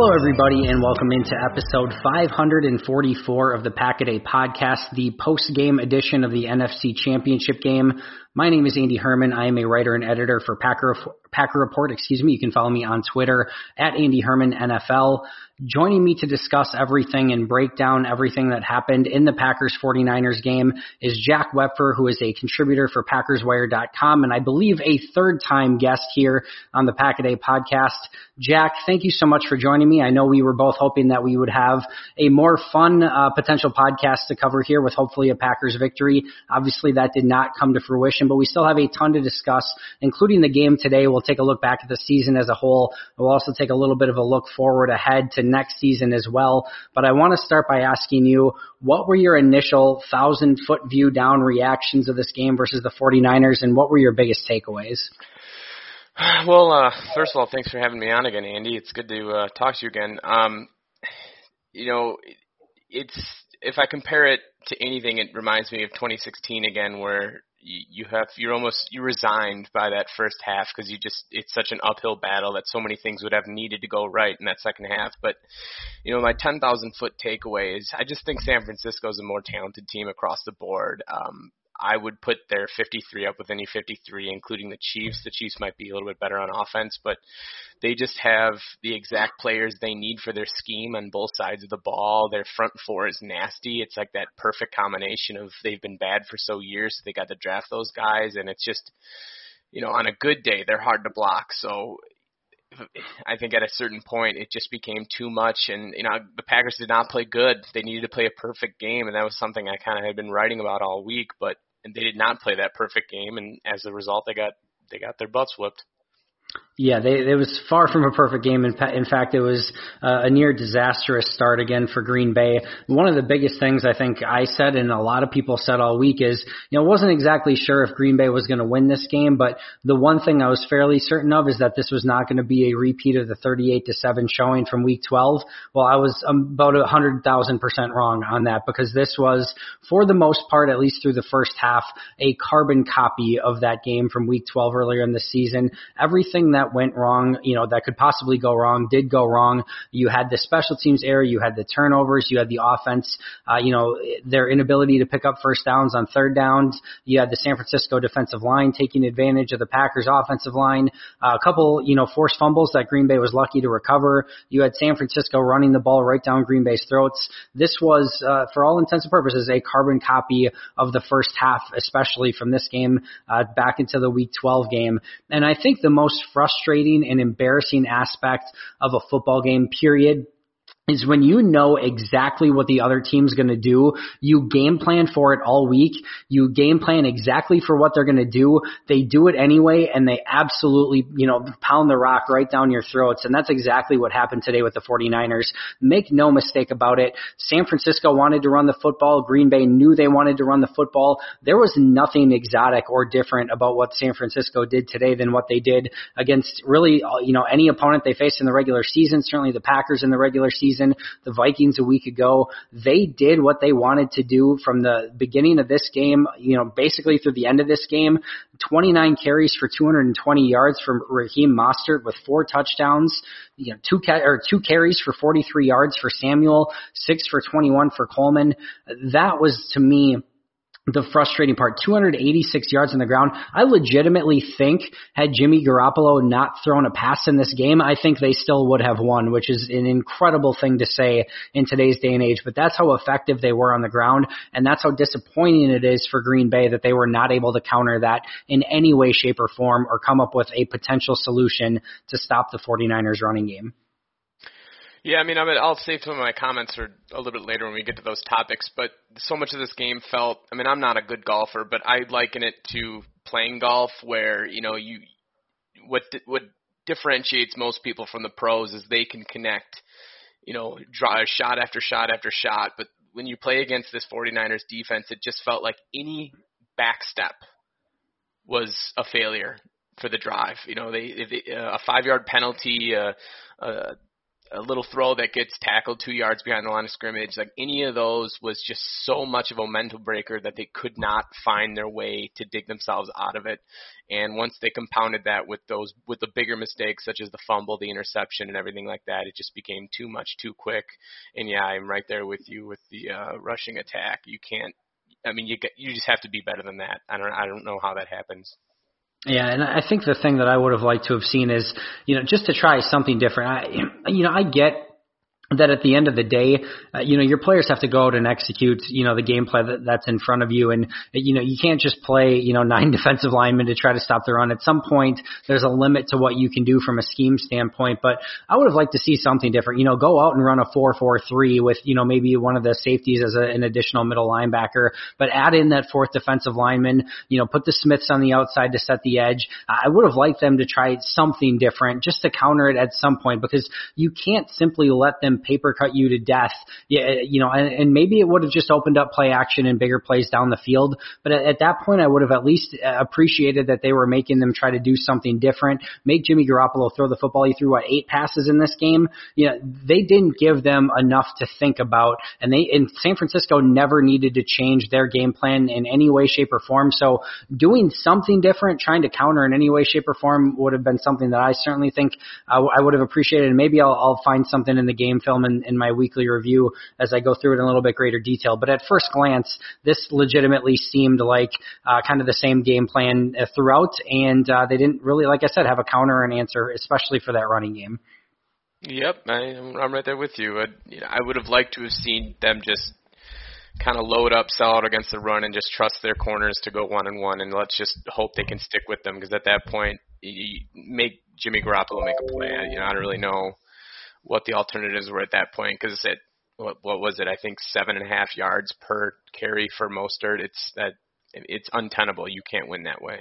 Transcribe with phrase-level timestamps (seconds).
[0.00, 5.80] Hello, everybody, and welcome into episode 544 of the Pack a Podcast, the post game
[5.80, 8.00] edition of the NFC Championship game.
[8.34, 9.32] My name is Andy Herman.
[9.32, 10.94] I am a writer and editor for Packer,
[11.32, 11.90] Packer Report.
[11.90, 12.32] Excuse me.
[12.32, 15.22] You can follow me on Twitter at Andy Herman NFL.
[15.64, 20.40] Joining me to discuss everything and break down everything that happened in the Packers 49ers
[20.40, 25.40] game is Jack Wepfer, who is a contributor for PackersWire.com and I believe a third
[25.46, 27.98] time guest here on the Pack a Day podcast.
[28.38, 30.00] Jack, thank you so much for joining me.
[30.00, 31.80] I know we were both hoping that we would have
[32.16, 36.22] a more fun uh, potential podcast to cover here with hopefully a Packers victory.
[36.48, 39.72] Obviously, that did not come to fruition, but we still have a ton to discuss,
[40.00, 41.06] including the game today.
[41.06, 42.94] We'll take a look back at the season as a whole.
[43.16, 46.26] We'll also take a little bit of a look forward ahead to next season as
[46.30, 46.68] well.
[46.94, 51.10] But I want to start by asking you, what were your initial thousand foot view
[51.10, 54.98] down reactions of this game versus the 49ers and what were your biggest takeaways?
[56.48, 58.76] Well, uh, first of all, thanks for having me on again, Andy.
[58.76, 60.18] It's good to uh, talk to you again.
[60.24, 60.68] Um,
[61.72, 62.16] you know,
[62.90, 63.16] it's
[63.60, 68.04] if I compare it to anything, it reminds me of 2016 again, where you, you
[68.10, 71.80] have you're almost you resigned by that first half because you just it's such an
[71.82, 74.86] uphill battle that so many things would have needed to go right in that second
[74.86, 75.12] half.
[75.22, 75.36] But
[76.04, 79.42] you know, my 10,000 foot takeaway is I just think San Francisco is a more
[79.44, 81.02] talented team across the board.
[81.08, 85.22] Um, I would put their 53 up with any 53, including the Chiefs.
[85.24, 87.18] The Chiefs might be a little bit better on offense, but
[87.82, 91.70] they just have the exact players they need for their scheme on both sides of
[91.70, 92.28] the ball.
[92.28, 93.80] Their front four is nasty.
[93.80, 97.28] It's like that perfect combination of they've been bad for so years, so they got
[97.28, 98.90] to draft those guys, and it's just,
[99.70, 101.52] you know, on a good day, they're hard to block.
[101.52, 101.98] So
[103.26, 106.42] I think at a certain point it just became too much, and you know the
[106.42, 107.58] Packers did not play good.
[107.72, 110.16] They needed to play a perfect game, and that was something I kind of had
[110.16, 111.28] been writing about all week.
[111.40, 114.54] But and they did not play that perfect game, and as a result, they got
[114.90, 115.84] they got their butts whipped.
[116.80, 118.64] Yeah, they, it was far from a perfect game.
[118.64, 122.60] In, in fact, it was uh, a near disastrous start again for Green Bay.
[122.86, 125.80] One of the biggest things I think I said and a lot of people said
[125.80, 128.86] all week is, you know, wasn't exactly sure if Green Bay was going to win
[128.86, 132.04] this game, but the one thing I was fairly certain of is that this was
[132.04, 135.42] not going to be a repeat of the 38 to 7 showing from week 12.
[135.74, 139.52] Well, I was about hundred thousand percent wrong on that because this was,
[139.88, 141.82] for the most part, at least through the first half,
[142.20, 145.72] a carbon copy of that game from week 12 earlier in the season.
[146.00, 149.64] Everything that that went wrong, you know, that could possibly go wrong, did go wrong.
[149.90, 153.58] You had the special teams error, you had the turnovers, you had the offense, uh,
[153.58, 156.80] you know, their inability to pick up first downs on third downs.
[157.04, 160.90] You had the San Francisco defensive line taking advantage of the Packers offensive line.
[161.22, 164.26] Uh, a couple, you know, forced fumbles that Green Bay was lucky to recover.
[164.48, 167.28] You had San Francisco running the ball right down Green Bay's throats.
[167.54, 171.62] This was, uh, for all intents and purposes, a carbon copy of the first half,
[171.76, 175.00] especially from this game uh, back into the Week 12 game.
[175.30, 176.57] And I think the most frustrating
[177.08, 178.44] and embarrassing aspect
[178.80, 180.26] of a football game, period,
[180.88, 183.92] is when you know exactly what the other team's going to do.
[184.20, 185.92] You game plan for it all week.
[186.28, 188.62] You game plan exactly for what they're going to do.
[188.88, 192.82] They do it anyway, and they absolutely, you know, pound the rock right down your
[192.82, 193.26] throats.
[193.26, 195.52] And that's exactly what happened today with the 49ers.
[195.80, 197.14] Make no mistake about it.
[197.36, 199.22] San Francisco wanted to run the football.
[199.22, 201.20] Green Bay knew they wanted to run the football.
[201.42, 205.60] There was nothing exotic or different about what San Francisco did today than what they
[205.60, 209.22] did against really, you know, any opponent they faced in the regular season.
[209.22, 210.94] Certainly the Packers in the regular season season.
[211.24, 215.58] The Vikings a week ago, they did what they wanted to do from the beginning
[215.58, 218.18] of this game, you know, basically through the end of this game.
[218.68, 223.22] 29 carries for 220 yards from Raheem Mostert with four touchdowns,
[223.56, 227.90] you know, two ca- or two carries for 43 yards for Samuel, six for 21
[227.96, 228.54] for Coleman.
[229.12, 230.18] That was to me
[230.92, 231.78] the frustrating part.
[231.84, 233.32] 286 yards on the ground.
[233.54, 234.82] I legitimately think
[235.12, 238.80] had Jimmy Garoppolo not thrown a pass in this game, I think they still would
[238.80, 242.42] have won, which is an incredible thing to say in today's day and age.
[242.44, 246.06] But that's how effective they were on the ground, and that's how disappointing it is
[246.10, 249.40] for Green Bay that they were not able to counter that in any way, shape,
[249.40, 253.74] or form or come up with a potential solution to stop the 49ers running game.
[255.08, 257.46] Yeah, I mean, I mean, I'll save some of my comments for a little bit
[257.48, 258.70] later when we get to those topics.
[258.76, 260.40] But so much of this game felt.
[260.52, 264.44] I mean, I'm not a good golfer, but I liken it to playing golf, where
[264.44, 265.00] you know you
[265.86, 266.42] what what
[266.84, 269.80] differentiates most people from the pros is they can connect,
[270.44, 272.72] you know, draw shot after shot after shot.
[272.76, 276.34] But when you play against this 49ers defense, it just felt like any
[276.76, 277.34] back step
[278.46, 279.56] was a failure
[280.02, 280.56] for the drive.
[280.66, 283.12] You know, they, they uh, a five yard penalty, uh,
[283.64, 283.94] uh,
[284.52, 287.82] a little throw that gets tackled two yards behind the line of scrimmage, like any
[287.84, 291.76] of those was just so much of a mental breaker that they could not find
[291.76, 293.60] their way to dig themselves out of it.
[294.10, 297.78] And once they compounded that with those with the bigger mistakes such as the fumble,
[297.78, 300.86] the interception, and everything like that, it just became too much, too quick.
[301.36, 304.22] And yeah, I'm right there with you with the uh, rushing attack.
[304.26, 304.74] You can't.
[305.26, 307.00] I mean, you you just have to be better than that.
[307.08, 308.56] I don't I don't know how that happens.
[309.26, 311.74] Yeah, and I think the thing that I would have liked to have seen is,
[312.06, 313.50] you know, just to try something different.
[313.50, 314.87] I, you know, I get
[315.50, 316.62] that at the end of the day,
[316.94, 319.66] uh, you know, your players have to go out and execute, you know, the gameplay
[319.66, 320.70] that, that's in front of you.
[320.72, 324.00] And, you know, you can't just play, you know, nine defensive linemen to try to
[324.00, 324.52] stop the run.
[324.52, 328.00] At some point, there's a limit to what you can do from a scheme standpoint.
[328.02, 329.78] But I would have liked to see something different.
[329.78, 332.74] You know, go out and run a 4-4-3 with, you know, maybe one of the
[332.74, 337.38] safeties as a, an additional middle linebacker, but add in that fourth defensive lineman, you
[337.38, 339.48] know, put the Smiths on the outside to set the edge.
[339.66, 343.18] I would have liked them to try something different just to counter it at some
[343.18, 346.52] point because you can't simply let them paper cut you to death.
[346.88, 349.78] Yeah, you know, and, and maybe it would have just opened up play action and
[349.78, 351.00] bigger plays down the field.
[351.22, 354.06] But at, at that point, I would have at least uh, appreciated that they were
[354.06, 355.82] making them try to do something different.
[356.04, 357.44] Make Jimmy Garoppolo throw the football.
[357.44, 359.08] He threw what eight passes in this game.
[359.34, 363.60] You know, they didn't give them enough to think about, and they in San Francisco
[363.60, 366.90] never needed to change their game plan in any way, shape, or form.
[366.92, 367.22] So
[367.54, 370.98] doing something different, trying to counter in any way, shape, or form would have been
[370.98, 372.12] something that I certainly think
[372.46, 373.48] I would have appreciated.
[373.48, 376.72] And maybe I'll, I'll find something in the game film in, in my weekly review
[376.98, 378.56] as I go through it in a little bit greater detail.
[378.56, 381.50] But at first glance, this legitimately seemed like
[381.86, 385.44] uh, kind of the same game plan uh, throughout, and uh, they didn't really, like
[385.44, 388.00] I said, have a counter and answer, especially for that running game.
[388.82, 390.60] Yep, I, I'm right there with you.
[390.60, 392.92] I, you know, I would have liked to have seen them just
[393.84, 396.70] kind of load up, sell out against the run, and just trust their corners to
[396.70, 399.44] go one and one, and let's just hope they can stick with them because at
[399.44, 402.50] that point, you make Jimmy Garoppolo make a play.
[402.70, 403.52] You know, I don't really know
[404.22, 406.18] what the alternatives were at that point because it
[406.56, 407.28] what, what was it?
[407.28, 410.40] I think seven and a half yards per carry for Mostert.
[410.40, 410.94] It's that
[411.32, 412.28] it's untenable.
[412.28, 413.20] You can't win that way.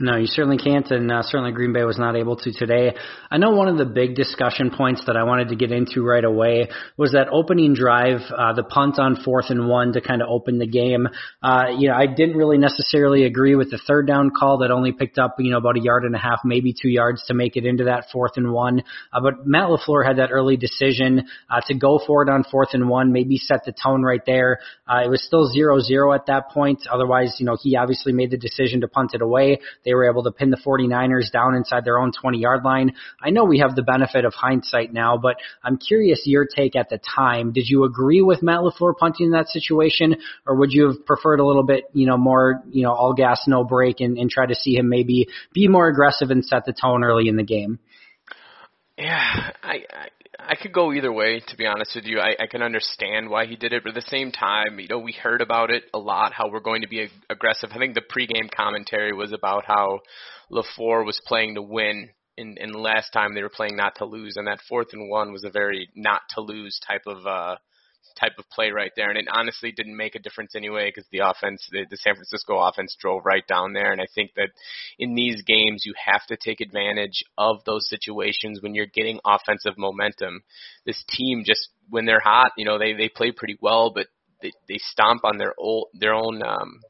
[0.00, 2.92] No, you certainly can't, and uh, certainly Green Bay was not able to today.
[3.30, 6.24] I know one of the big discussion points that I wanted to get into right
[6.24, 10.28] away was that opening drive, uh, the punt on fourth and one to kind of
[10.30, 11.08] open the game.
[11.42, 14.92] Uh, you know, I didn't really necessarily agree with the third down call that only
[14.92, 17.56] picked up, you know, about a yard and a half, maybe two yards to make
[17.56, 18.82] it into that fourth and one.
[19.12, 22.70] Uh, but Matt LaFleur had that early decision uh, to go for it on fourth
[22.72, 24.58] and one, maybe set the tone right there.
[24.88, 26.82] Uh, it was still zero zero at that point.
[26.90, 29.60] Otherwise, you know, he obviously made the decision to punt it away.
[29.84, 32.92] They were able to pin the 49ers down inside their own 20 yard line.
[33.20, 36.88] I know we have the benefit of hindsight now, but I'm curious your take at
[36.88, 37.52] the time.
[37.52, 41.40] Did you agree with Matt LaFleur punting in that situation or would you have preferred
[41.40, 44.46] a little bit, you know, more, you know, all gas, no break and, and try
[44.46, 47.78] to see him maybe be more aggressive and set the tone early in the game?
[48.96, 50.08] Yeah, I, I
[50.38, 52.18] I could go either way, to be honest with you.
[52.18, 54.98] I, I can understand why he did it, but at the same time, you know,
[54.98, 57.70] we heard about it a lot, how we're going to be ag- aggressive.
[57.72, 60.00] I think the pregame commentary was about how
[60.50, 62.08] LaFleur was playing to win,
[62.38, 65.32] and, and last time they were playing not to lose, and that fourth and one
[65.32, 67.56] was a very not to lose type of uh,
[68.18, 69.10] type of play right there.
[69.10, 72.58] And it honestly didn't make a difference anyway because the offense, the, the San Francisco
[72.58, 73.92] offense drove right down there.
[73.92, 74.50] And I think that
[74.98, 79.78] in these games, you have to take advantage of those situations when you're getting offensive
[79.78, 80.42] momentum.
[80.86, 84.06] This team just, when they're hot, you know, they, they play pretty well, but
[84.40, 86.80] they, they stomp on their old, their own, um,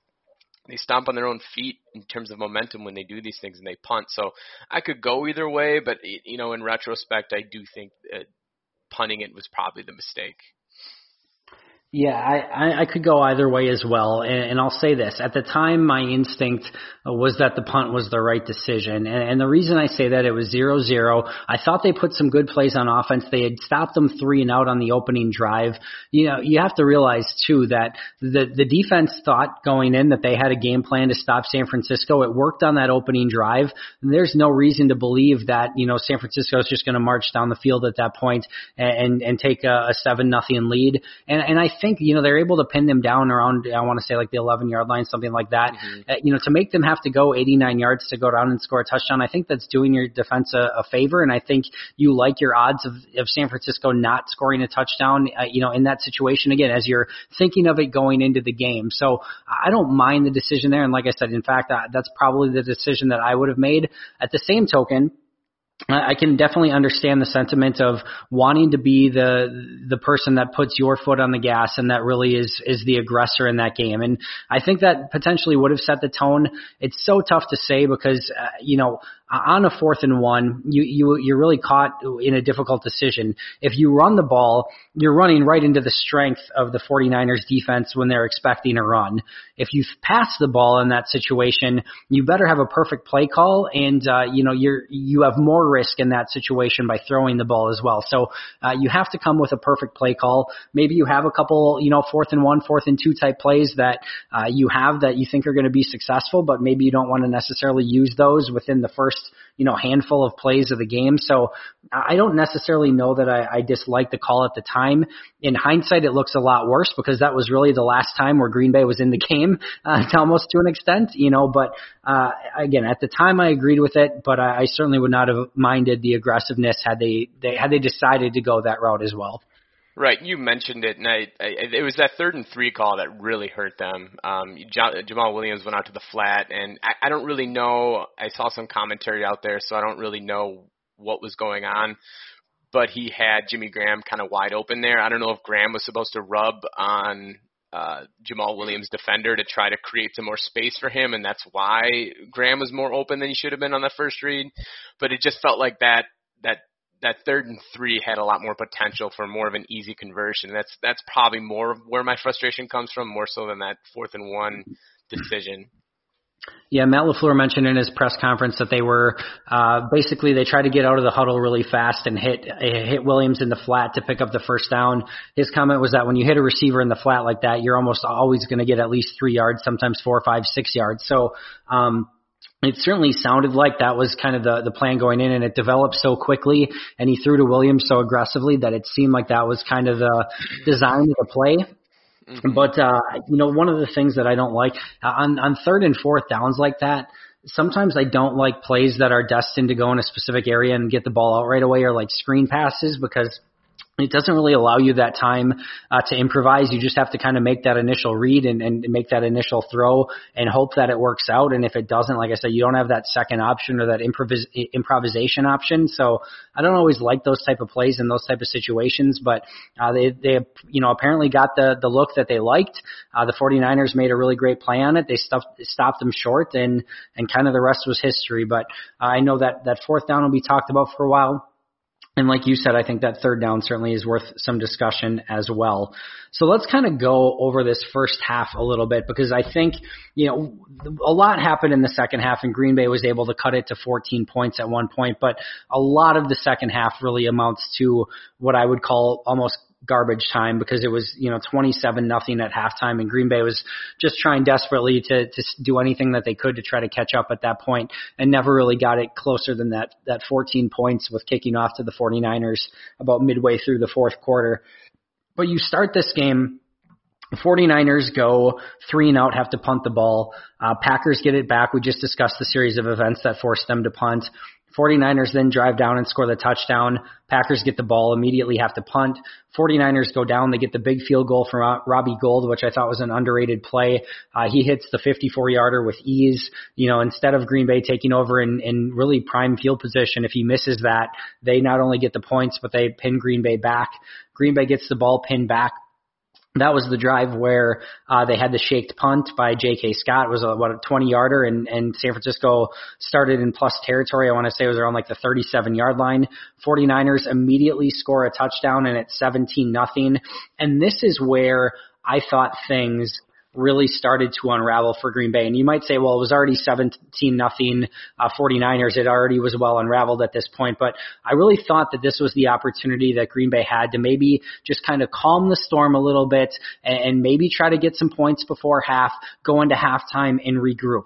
[0.69, 3.59] they stomp on their own feet in terms of momentum when they do these things
[3.59, 4.07] and they punt.
[4.09, 4.31] So
[4.71, 8.27] I could go either way, but you know, in retrospect, I do think that
[8.91, 10.37] punting it was probably the mistake.
[11.95, 14.23] Yeah, I, I could go either way as well.
[14.23, 15.21] And, and I'll say this.
[15.23, 16.65] At the time, my instinct
[17.07, 19.07] uh, was that the punt was the right decision.
[19.07, 22.15] And, and the reason I say that it was zero zero, I thought they put
[22.15, 23.27] some good plays on offense.
[23.31, 25.75] They had stopped them three and out on the opening drive.
[26.11, 30.23] You know, you have to realize too that the, the defense thought going in that
[30.23, 32.23] they had a game plan to stop San Francisco.
[32.23, 33.67] It worked on that opening drive.
[34.01, 37.01] And there's no reason to believe that, you know, San Francisco is just going to
[37.01, 38.47] march down the field at that point
[38.79, 41.03] and, and, and take a, a seven nothing lead.
[41.29, 43.99] And, and I think, you know, they're able to pin them down around, I want
[43.99, 45.73] to say like the 11 yard line, something like that.
[45.73, 46.11] Mm-hmm.
[46.11, 48.63] Uh, you know, to make them have to go 89 yards to go down and
[48.63, 51.23] score a touchdown, I think that's doing your defense a, a favor.
[51.23, 55.29] And I think you like your odds of, of San Francisco not scoring a touchdown,
[55.39, 58.53] uh, you know, in that situation again, as you're thinking of it going into the
[58.53, 58.89] game.
[58.91, 60.85] So I don't mind the decision there.
[60.85, 63.59] And like I said, in fact, uh, that's probably the decision that I would have
[63.59, 63.91] made.
[64.21, 65.11] At the same token,
[65.89, 67.97] I can definitely understand the sentiment of
[68.31, 72.03] wanting to be the the person that puts your foot on the gas and that
[72.03, 74.01] really is is the aggressor in that game.
[74.01, 76.51] And I think that potentially would have set the tone.
[76.79, 79.01] It's so tough to say because uh, you know
[79.33, 83.35] on a fourth and one, you, you, you're really caught in a difficult decision.
[83.63, 87.97] If you run the ball, you're running right into the strength of the 49ers defense
[87.97, 89.23] when they're expecting a run.
[89.57, 93.71] If you pass the ball in that situation, you better have a perfect play call
[93.73, 97.45] and, uh, you know, you're, you have more risk in that situation by throwing the
[97.47, 98.05] ball as well.
[98.07, 98.27] So,
[98.63, 100.53] uh, you have to come with a perfect play call.
[100.75, 103.75] Maybe you have a couple, you know, fourth and one, fourth and two type plays
[103.79, 106.91] that, uh, you have that you think are going to be successful, but maybe you
[106.91, 109.22] don't want to necessarily use those within the first
[109.57, 111.19] you know, handful of plays of the game.
[111.19, 111.53] So
[111.93, 115.05] I don't necessarily know that I, I dislike the call at the time.
[115.41, 118.49] In hindsight, it looks a lot worse because that was really the last time where
[118.49, 121.75] Green Bay was in the game, uh, to almost to an extent, you know, but,
[122.05, 125.29] uh, again, at the time I agreed with it, but I, I certainly would not
[125.29, 129.15] have minded the aggressiveness had they, they, had they decided to go that route as
[129.15, 129.43] well.
[129.95, 133.21] Right, you mentioned it, and I, I, it was that third and three call that
[133.21, 134.17] really hurt them.
[134.25, 138.07] Um, Jamaal Williams went out to the flat, and I, I don't really know.
[138.19, 140.65] I saw some commentary out there, so I don't really know
[140.97, 141.97] what was going on.
[142.73, 144.99] But he had Jimmy Graham kind of wide open there.
[144.99, 147.39] I don't know if Graham was supposed to rub on
[147.75, 151.47] uh, Jamaal Williams' defender to try to create some more space for him, and that's
[151.53, 151.83] why
[152.31, 154.47] Graham was more open than he should have been on that first read.
[154.99, 156.07] But it just felt like that
[156.43, 156.59] that
[157.03, 160.53] that third and three had a lot more potential for more of an easy conversion.
[160.53, 164.31] That's that's probably more where my frustration comes from, more so than that fourth and
[164.31, 164.65] one
[165.11, 165.69] decision.
[166.71, 169.17] Yeah, Matt LaFleur mentioned in his press conference that they were
[169.49, 173.05] uh, basically they tried to get out of the huddle really fast and hit hit
[173.05, 175.05] Williams in the flat to pick up the first down.
[175.37, 177.77] His comment was that when you hit a receiver in the flat like that, you're
[177.77, 181.05] almost always going to get at least three yards, sometimes four, five, six yards.
[181.07, 181.35] So
[181.71, 182.09] um,
[182.63, 185.55] it certainly sounded like that was kind of the, the plan going in and it
[185.55, 189.49] developed so quickly and he threw to Williams so aggressively that it seemed like that
[189.49, 190.31] was kind of the
[190.65, 191.57] design of the play.
[192.29, 192.55] Mm-hmm.
[192.55, 195.83] But, uh, you know, one of the things that I don't like on, on third
[195.83, 197.09] and fourth downs like that,
[197.47, 200.89] sometimes I don't like plays that are destined to go in a specific area and
[200.89, 203.41] get the ball out right away or like screen passes because–
[204.03, 205.55] it doesn't really allow you that time
[205.91, 206.69] uh, to improvise.
[206.71, 209.65] You just have to kind of make that initial read and, and make that initial
[209.71, 211.53] throw and hope that it works out.
[211.53, 214.01] And if it doesn't, like I said, you don't have that second option or that
[214.01, 215.89] improvis- improvisation option.
[215.89, 216.21] So
[216.55, 219.45] I don't always like those type of plays in those type of situations, but
[219.81, 222.83] uh, they, they, you know, apparently got the, the look that they liked.
[223.15, 225.07] Uh, the 49ers made a really great play on it.
[225.09, 226.85] They stuffed, stopped them short and,
[227.17, 228.45] and kind of the rest was history.
[228.45, 228.67] But
[229.01, 231.52] uh, I know that that fourth down will be talked about for a while
[232.15, 235.49] And like you said, I think that third down certainly is worth some discussion as
[235.51, 235.95] well.
[236.31, 239.75] So let's kind of go over this first half a little bit because I think,
[240.15, 240.59] you know,
[241.05, 243.69] a lot happened in the second half and Green Bay was able to cut it
[243.69, 245.39] to 14 points at one point, but
[245.71, 248.05] a lot of the second half really amounts to
[248.39, 252.53] what I would call almost garbage time because it was you know 27 nothing at
[252.53, 253.63] halftime and Green Bay was
[254.01, 257.29] just trying desperately to to do anything that they could to try to catch up
[257.31, 261.27] at that point and never really got it closer than that that 14 points with
[261.27, 262.69] kicking off to the 49ers
[263.01, 264.63] about midway through the fourth quarter
[265.37, 266.61] but you start this game
[267.37, 268.61] 49ers go
[268.91, 270.35] three and out, have to punt the ball.
[270.61, 271.73] Uh, Packers get it back.
[271.73, 274.25] We just discussed the series of events that forced them to punt.
[274.77, 277.01] 49ers then drive down and score the touchdown.
[277.29, 279.19] Packers get the ball, immediately have to punt.
[279.57, 280.51] 49ers go down.
[280.51, 283.63] They get the big field goal from Robbie Gould, which I thought was an underrated
[283.63, 284.03] play.
[284.35, 286.51] Uh, he hits the 54 yarder with ease.
[286.75, 290.33] You know, instead of Green Bay taking over in, in really prime field position, if
[290.33, 291.09] he misses that,
[291.43, 293.91] they not only get the points, but they pin Green Bay back.
[294.35, 295.73] Green Bay gets the ball pinned back
[296.57, 299.95] that was the drive where uh, they had the shaked punt by J.K.
[299.95, 300.27] Scott.
[300.27, 302.69] It was a, what a 20 yarder, and, and San Francisco
[303.01, 304.29] started in plus territory.
[304.29, 306.29] I want to say it was around like the 37 yard line.
[306.67, 310.19] 49ers immediately score a touchdown, and it's 17 nothing.
[310.59, 311.73] And this is where
[312.05, 313.19] I thought things
[313.55, 315.47] really started to unravel for Green Bay.
[315.47, 317.87] And you might say, well, it was already 17 nothing
[318.19, 318.97] uh, 49ers.
[318.97, 320.79] It already was well unraveled at this point.
[320.79, 320.95] But
[321.25, 324.85] I really thought that this was the opportunity that Green Bay had to maybe just
[324.87, 328.11] kind of calm the storm a little bit and, and maybe try to get some
[328.11, 329.13] points before half,
[329.45, 331.05] go into halftime and regroup.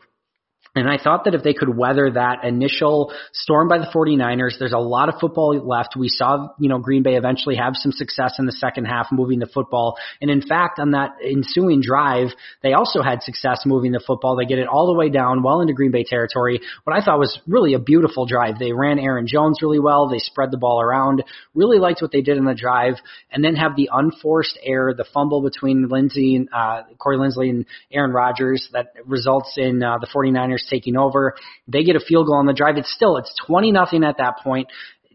[0.76, 4.74] And I thought that if they could weather that initial storm by the 49ers, there's
[4.74, 5.96] a lot of football left.
[5.96, 9.38] We saw, you know, Green Bay eventually have some success in the second half moving
[9.38, 9.96] the football.
[10.20, 12.28] And in fact, on that ensuing drive,
[12.62, 14.36] they also had success moving the football.
[14.36, 16.60] They get it all the way down well into Green Bay territory.
[16.84, 18.58] What I thought was really a beautiful drive.
[18.58, 20.10] They ran Aaron Jones really well.
[20.10, 21.24] They spread the ball around.
[21.54, 22.96] Really liked what they did in the drive.
[23.32, 27.64] And then have the unforced error, the fumble between Lindsay and, uh, Corey Linsley and
[27.90, 31.34] Aaron Rodgers that results in, uh, the 49ers taking over.
[31.68, 32.76] They get a field goal on the drive.
[32.76, 34.68] It's still, it's 20 nothing at that point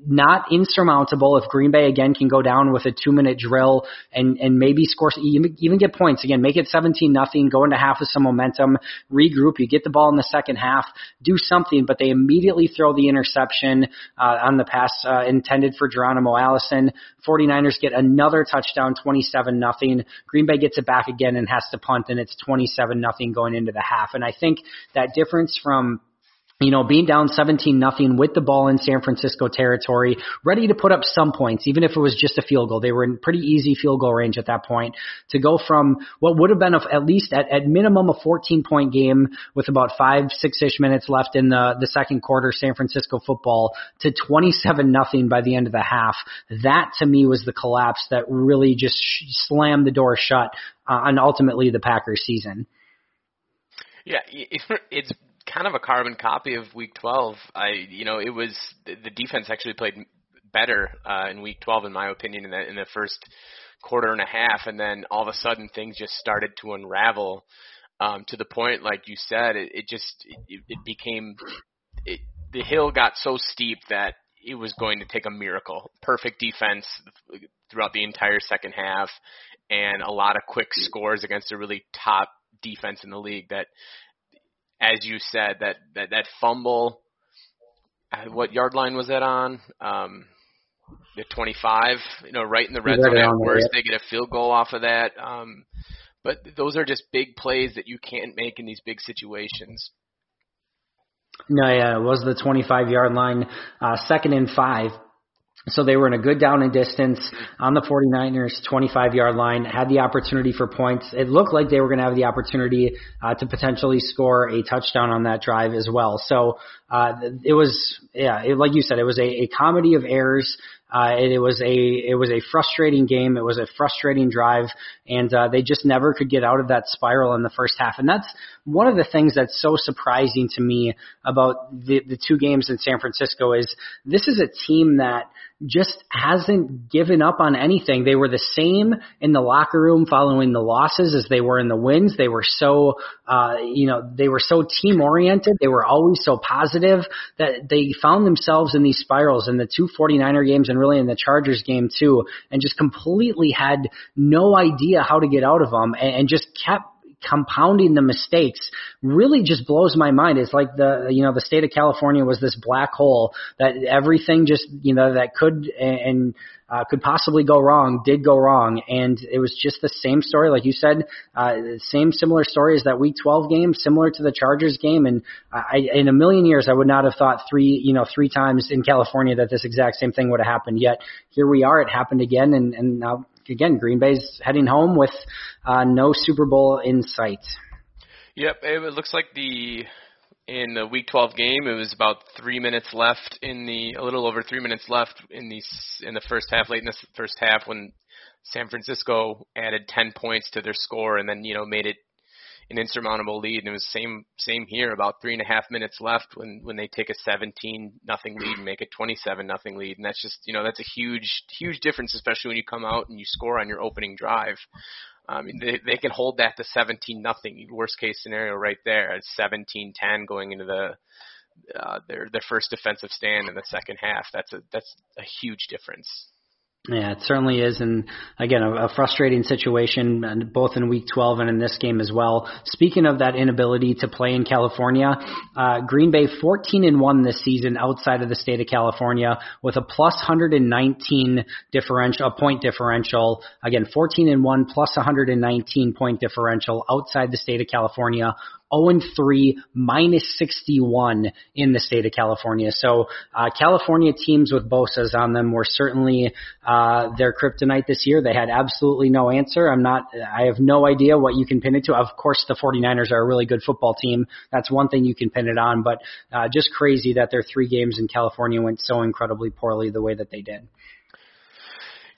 [0.06, 4.38] not insurmountable if Green Bay again can go down with a two minute drill and,
[4.38, 8.10] and maybe score, even get points again, make it 17 nothing, go into half with
[8.10, 8.78] some momentum,
[9.12, 10.86] regroup, you get the ball in the second half,
[11.22, 15.88] do something, but they immediately throw the interception, uh, on the pass, uh, intended for
[15.88, 16.92] Geronimo Allison.
[17.28, 20.04] 49ers get another touchdown, 27 nothing.
[20.28, 23.54] Green Bay gets it back again and has to punt and it's 27 nothing going
[23.54, 24.12] into the half.
[24.14, 24.60] And I think
[24.96, 26.02] that difference from
[26.62, 30.76] you know, being down 17 nothing with the ball in San Francisco territory, ready to
[30.76, 32.80] put up some points, even if it was just a field goal.
[32.80, 34.96] They were in pretty easy field goal range at that point
[35.32, 38.64] to go from what would have been a, at least at, at minimum a 14
[38.64, 42.76] point game with about five, six ish minutes left in the, the second quarter, San
[42.76, 46.16] Francisco football to 27 nothing by the end of the half.
[46.64, 50.52] That to me was the collapse that really just sh- slammed the door shut
[50.88, 52.68] uh, on ultimately the Packers season.
[54.06, 54.20] Yeah,
[54.92, 55.12] it's
[55.54, 57.36] kind of a carbon copy of Week 12.
[57.56, 59.96] I, you know, it was the defense actually played
[60.54, 63.18] better uh, in Week 12, in my opinion, in the in the first
[63.84, 67.44] quarter and a half, and then all of a sudden things just started to unravel
[68.00, 71.36] um, to the point, like you said, it, it just it, it became
[72.06, 72.20] it,
[72.52, 75.92] the hill got so steep that it was going to take a miracle.
[76.02, 76.86] Perfect defense
[77.70, 79.10] throughout the entire second half,
[79.70, 82.30] and a lot of quick scores against a really top
[82.64, 83.68] defense in the league that
[84.82, 87.02] as you said, that that that fumble.
[88.12, 89.62] Uh, what yard line was that on?
[89.80, 90.26] Um,
[91.16, 93.18] the 25, you know, right in the red zone.
[93.18, 95.12] At worst, they get a field goal off of that.
[95.22, 95.66] Um,
[96.24, 99.92] but those are just big plays that you can't make in these big situations.
[101.50, 103.48] No, yeah, it was the 25 yard line,
[103.80, 104.92] uh, second and five.
[105.68, 107.20] So they were in a good down and distance
[107.60, 111.14] on the 49ers 25 yard line, had the opportunity for points.
[111.14, 114.64] It looked like they were going to have the opportunity uh, to potentially score a
[114.64, 116.20] touchdown on that drive as well.
[116.26, 116.58] So
[116.90, 120.58] uh, it was, yeah, it, like you said, it was a, a comedy of errors.
[120.92, 123.38] Uh, it, it was a it was a frustrating game.
[123.38, 124.66] It was a frustrating drive,
[125.08, 127.96] and uh, they just never could get out of that spiral in the first half.
[127.98, 128.28] And that's
[128.66, 130.94] one of the things that's so surprising to me
[131.26, 135.32] about the the two games in San Francisco is this is a team that
[135.66, 138.04] just hasn't given up on anything.
[138.04, 141.68] They were the same in the locker room following the losses as they were in
[141.68, 142.18] the wins.
[142.18, 142.96] They were so,
[143.28, 145.58] uh, you know, they were so team oriented.
[145.60, 147.02] They were always so positive
[147.38, 151.06] that they found themselves in these spirals in the two 49er games and really in
[151.06, 155.70] the Chargers game too, and just completely had no idea how to get out of
[155.70, 156.86] them and, and just kept
[157.28, 160.38] compounding the mistakes really just blows my mind.
[160.38, 164.46] It's like the, you know, the state of California was this black hole that everything
[164.46, 166.36] just, you know, that could and
[166.72, 168.82] uh, could possibly go wrong did go wrong.
[168.88, 171.06] And it was just the same story, like you said,
[171.36, 175.06] uh, same similar story as that week 12 game, similar to the Chargers game.
[175.06, 178.30] And I, in a million years, I would not have thought three, you know, three
[178.30, 180.80] times in California that this exact same thing would have happened.
[180.80, 181.82] Yet here we are.
[181.82, 182.54] It happened again.
[182.54, 185.14] And, and now again, Green Bay's heading home with
[185.66, 187.46] uh, no Super Bowl in sight.
[188.36, 189.86] Yep, it looks like the
[190.48, 191.68] in the Week 12 game.
[191.68, 195.50] It was about three minutes left in the a little over three minutes left in
[195.50, 195.62] the
[196.08, 197.92] in the first half, late in the first half when
[198.44, 201.98] San Francisco added 10 points to their score and then you know made it
[202.70, 203.60] an insurmountable lead.
[203.60, 204.92] And it was same same here.
[204.92, 208.58] About three and a half minutes left when when they take a 17 nothing lead
[208.58, 209.98] and make a 27 nothing lead.
[209.98, 213.10] And that's just you know that's a huge huge difference, especially when you come out
[213.10, 214.58] and you score on your opening drive.
[215.28, 217.68] I mean, they they can hold that to 17 nothing.
[217.72, 220.98] Worst case scenario, right there, at 17-10 going into the
[221.80, 224.26] uh, their their first defensive stand in the second half.
[224.34, 226.28] That's a that's a huge difference.
[226.90, 228.06] Yeah, it certainly is, and
[228.40, 232.52] again, a, a frustrating situation, both in Week 12 and in this game as well.
[232.66, 235.14] Speaking of that inability to play in California,
[235.56, 239.76] uh, Green Bay 14 and one this season outside of the state of California with
[239.76, 243.44] a plus 119 differential, a point differential.
[243.64, 248.36] Again, 14 and one plus 119 point differential outside the state of California
[248.74, 252.72] 0 3, minus 61 in the state of California.
[252.72, 256.34] So uh, California teams with Bosa's on them were certainly
[256.66, 258.22] uh, their kryptonite this year.
[258.22, 259.68] They had absolutely no answer.
[259.68, 260.04] I'm not.
[260.14, 261.94] I have no idea what you can pin it to.
[261.94, 264.28] Of course, the 49ers are a really good football team.
[264.52, 265.84] That's one thing you can pin it on.
[265.84, 270.02] But uh, just crazy that their three games in California went so incredibly poorly the
[270.02, 270.68] way that they did.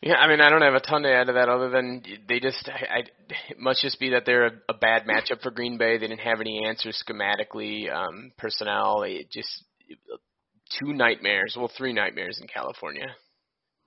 [0.06, 2.42] Yeah, I mean, I don't have a ton to add to that other than they
[2.42, 3.00] just, I, I
[3.50, 5.98] it must just be that they're a, a bad matchup for Green Bay.
[5.98, 9.04] They didn't have any answers schematically, um, personnel.
[9.04, 9.64] It just
[10.78, 13.16] two nightmares, well, three nightmares in California.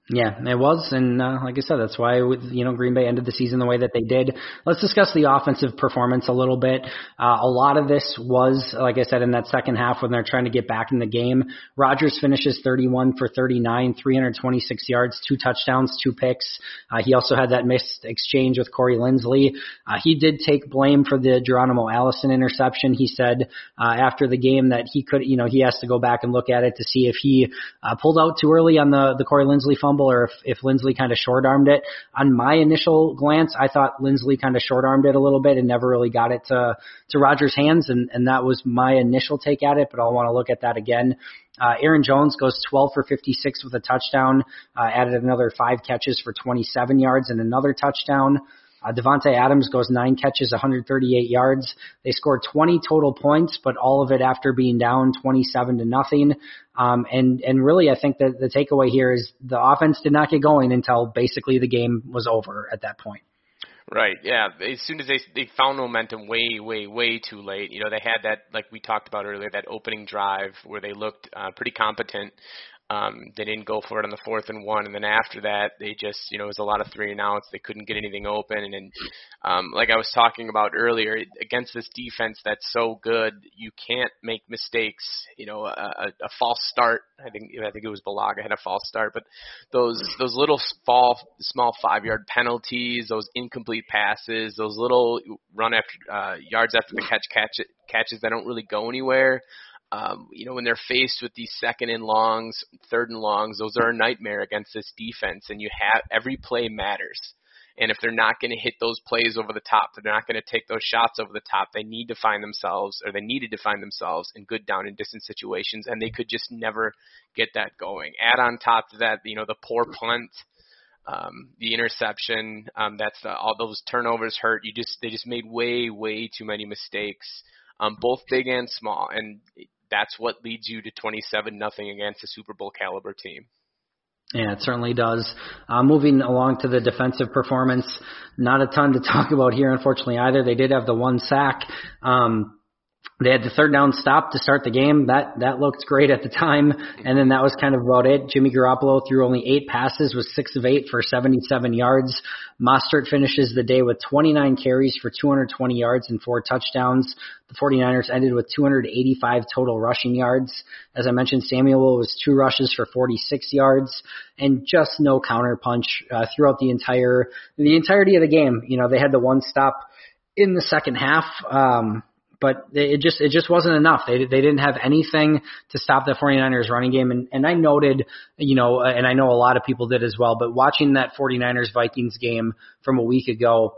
[0.09, 3.25] Yeah, it was, and uh, like I said, that's why you know Green Bay ended
[3.25, 4.37] the season the way that they did.
[4.65, 6.83] Let's discuss the offensive performance a little bit.
[7.19, 10.23] Uh, a lot of this was, like I said, in that second half when they're
[10.25, 11.47] trying to get back in the game.
[11.75, 16.61] Rodgers finishes 31 for 39, 326 yards, two touchdowns, two picks.
[16.89, 19.55] Uh, he also had that missed exchange with Corey Linsley.
[19.89, 22.95] Uh, he did take blame for the Geronimo Allison interception.
[22.95, 25.99] He said uh, after the game that he could, you know, he has to go
[25.99, 28.93] back and look at it to see if he uh, pulled out too early on
[28.93, 31.83] the the Corey Linsley fumble fumble or if, if Linsley kind of short armed it.
[32.15, 35.57] On my initial glance, I thought Linsley kind of short armed it a little bit
[35.57, 36.77] and never really got it to,
[37.11, 37.89] to Rodgers' hands.
[37.89, 40.61] And, and that was my initial take at it, but I'll want to look at
[40.63, 41.17] that again.
[41.61, 44.45] Uh, Aaron Jones goes 12 for 56 with a touchdown,
[44.77, 48.41] uh, added another five catches for 27 yards and another touchdown.
[48.87, 51.75] Uh, Davante Adams goes nine catches, 138 yards.
[52.05, 56.35] They scored 20 total points, but all of it after being down 27 to nothing.
[56.77, 60.31] Um, and and really, I think that the takeaway here is the offense did not
[60.31, 63.23] get going until basically the game was over at that point.
[63.93, 64.17] Right.
[64.25, 64.49] Yeah.
[64.61, 67.71] As soon as they they found momentum, way, way, way too late.
[67.71, 70.93] You know, they had that like we talked about earlier, that opening drive where they
[70.93, 72.33] looked uh, pretty competent.
[72.89, 75.73] Um, they didn't go for it on the fourth and one, and then after that,
[75.81, 77.49] they just, you know, it was a lot of three and outs.
[77.51, 78.93] They couldn't get anything open, and, and
[79.45, 84.13] um, like I was talking about earlier, against this defense that's so good, you can't
[84.23, 85.05] make mistakes.
[85.37, 87.03] You know, a, a, a false start.
[87.19, 89.25] I think I think it was Bulaga had a false start, but
[89.73, 95.21] those those little small small five yard penalties, those incomplete passes, those little
[95.57, 99.41] run after uh, yards after the catch catch catches that don't really go anywhere
[99.93, 103.77] um, you know, when they're faced with these second and longs, third and longs, those
[103.77, 105.47] are a nightmare against this defense.
[105.49, 107.21] And you have every play matters.
[107.79, 110.41] And if they're not going to hit those plays over the top, they're not going
[110.41, 111.69] to take those shots over the top.
[111.75, 114.97] They need to find themselves, or they needed to find themselves in good down and
[114.97, 116.95] distance situations, and they could just never
[117.35, 118.13] get that going.
[118.21, 120.31] Add on top to that, you know, the poor punt,
[121.07, 122.67] um, the interception.
[122.77, 124.65] Um, that's the, all those turnovers hurt.
[124.65, 127.43] You just they just made way way too many mistakes,
[127.79, 129.41] um, both big and small, and
[129.91, 133.47] that's what leads you to 27 nothing against a Super Bowl caliber team.
[134.35, 135.33] Yeah, it certainly does.
[135.69, 137.87] Uh, moving along to the defensive performance,
[138.37, 140.43] not a ton to talk about here, unfortunately, either.
[140.43, 141.63] They did have the one sack.
[142.03, 142.56] Um,
[143.19, 145.07] they had the third down stop to start the game.
[145.07, 148.29] That that looked great at the time, and then that was kind of about it.
[148.29, 152.21] Jimmy Garoppolo threw only eight passes, was six of eight for 77 yards.
[152.61, 157.17] Mostert finishes the day with 29 carries for 220 yards and four touchdowns.
[157.49, 160.53] The 49ers ended with 285 total rushing yards.
[160.95, 164.03] As I mentioned, Samuel was two rushes for 46 yards
[164.39, 168.63] and just no counter punch uh, throughout the entire the entirety of the game.
[168.67, 169.81] You know, they had the one stop
[170.37, 171.25] in the second half.
[171.51, 172.03] Um,
[172.41, 174.03] but it just it just wasn't enough.
[174.07, 178.07] They they didn't have anything to stop the 49ers running game and and I noted,
[178.37, 180.95] you know, uh, and I know a lot of people did as well, but watching
[180.95, 183.75] that 49ers Vikings game from a week ago,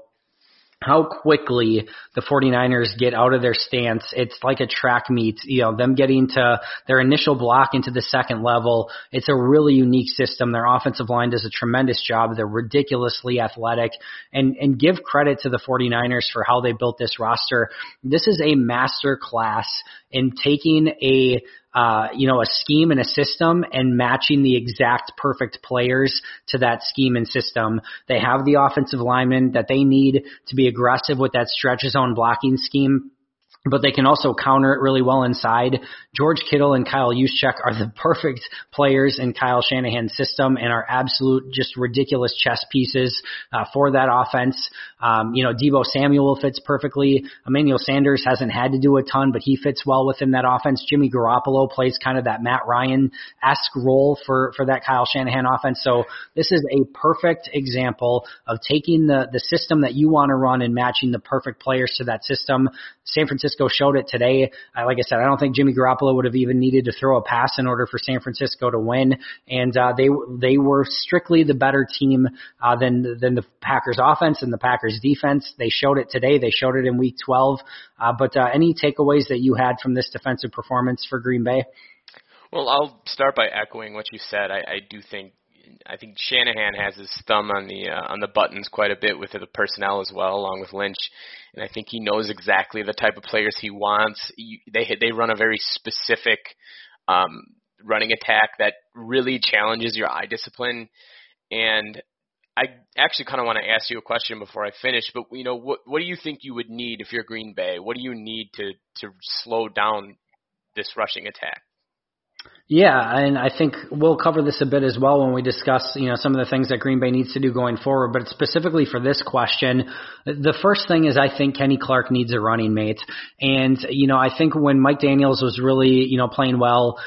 [0.81, 4.13] how quickly the 49ers get out of their stance.
[4.13, 8.01] It's like a track meet, you know, them getting to their initial block into the
[8.01, 8.89] second level.
[9.11, 10.53] It's a really unique system.
[10.53, 12.37] Their offensive line does a tremendous job.
[12.37, 13.91] They're ridiculously athletic
[14.33, 17.71] and, and give credit to the 49ers for how they built this roster.
[18.05, 19.67] This is a master class
[20.13, 21.43] in taking a
[21.75, 26.59] uh, you know, a scheme and a system and matching the exact perfect players to
[26.59, 27.81] that scheme and system.
[28.09, 32.15] They have the offensive linemen that they need to be aggressive with that stretch zone
[32.15, 33.11] blocking scheme
[33.65, 35.81] but they can also counter it really well inside.
[36.15, 38.41] George Kittle and Kyle Juszczyk are the perfect
[38.73, 44.09] players in Kyle Shanahan's system and are absolute just ridiculous chess pieces uh, for that
[44.11, 44.71] offense.
[45.01, 47.25] Um, you know, Deebo Samuel fits perfectly.
[47.47, 50.85] Emmanuel Sanders hasn't had to do a ton, but he fits well within that offense.
[50.89, 55.81] Jimmy Garoppolo plays kind of that Matt Ryan-esque role for, for that Kyle Shanahan offense.
[55.83, 60.35] So this is a perfect example of taking the, the system that you want to
[60.35, 62.69] run and matching the perfect players to that system.
[63.05, 64.53] San Francisco showed it today.
[64.77, 67.17] Uh, like I said, I don't think Jimmy Garoppolo would have even needed to throw
[67.19, 69.17] a pass in order for San Francisco to win,
[69.49, 72.29] and uh, they they were strictly the better team
[72.63, 75.55] uh, than than the Packers offense and the Packers defense.
[75.59, 76.39] They showed it today.
[76.39, 77.61] They showed it in Week 12.
[77.99, 81.65] Uh, but uh, any takeaways that you had from this defensive performance for Green Bay?
[82.53, 84.51] Well, I'll start by echoing what you said.
[84.51, 85.33] I, I do think
[85.87, 89.19] I think Shanahan has his thumb on the uh, on the buttons quite a bit
[89.19, 90.99] with the personnel as well, along with Lynch,
[91.55, 94.33] and I think he knows exactly the type of players he wants.
[94.73, 96.39] They they run a very specific
[97.07, 97.43] um,
[97.83, 100.89] running attack that really challenges your eye discipline,
[101.51, 102.03] and
[102.57, 102.65] I
[102.97, 105.05] actually kind of want to ask you a question before I finish.
[105.15, 107.79] But you know, what what do you think you would need if you're Green Bay?
[107.79, 110.17] What do you need to to slow down
[110.75, 111.63] this rushing attack?
[112.71, 116.11] Yeah, and I think we'll cover this a bit as well when we discuss, you
[116.11, 118.13] know, some of the things that Green Bay needs to do going forward.
[118.13, 119.89] But specifically for this question,
[120.27, 123.01] the first thing is I think Kenny Clark needs a running mate.
[123.41, 126.99] And, you know, I think when Mike Daniels was really, you know, playing well,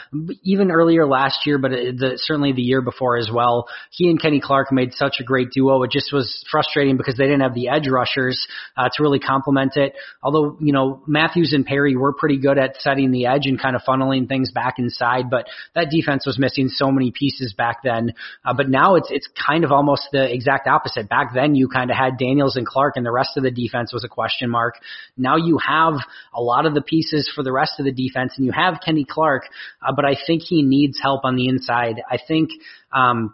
[0.42, 4.42] even earlier last year, but the, certainly the year before as well, he and Kenny
[4.44, 5.84] Clark made such a great duo.
[5.84, 9.78] It just was frustrating because they didn't have the edge rushers uh, to really complement
[9.78, 9.94] it.
[10.24, 13.76] Although, you know, Matthews and Perry were pretty good at setting the edge and kind
[13.76, 15.46] of funneling things back inside, but
[15.76, 18.14] that defense was missing so many pieces back then.
[18.46, 21.10] Uh, but now it's it's kind of almost the exact opposite.
[21.10, 23.94] Back then you kind of had Daniels and Clark, and the rest of the defense
[23.94, 24.76] was a question mark.
[25.18, 25.94] Now you have
[26.34, 29.06] a lot of the pieces for the rest of the defense, and you have Kenny
[29.06, 29.44] Clark,
[29.86, 32.02] uh, but I think he needs help on the inside.
[32.10, 32.52] I think.
[32.94, 33.34] Um,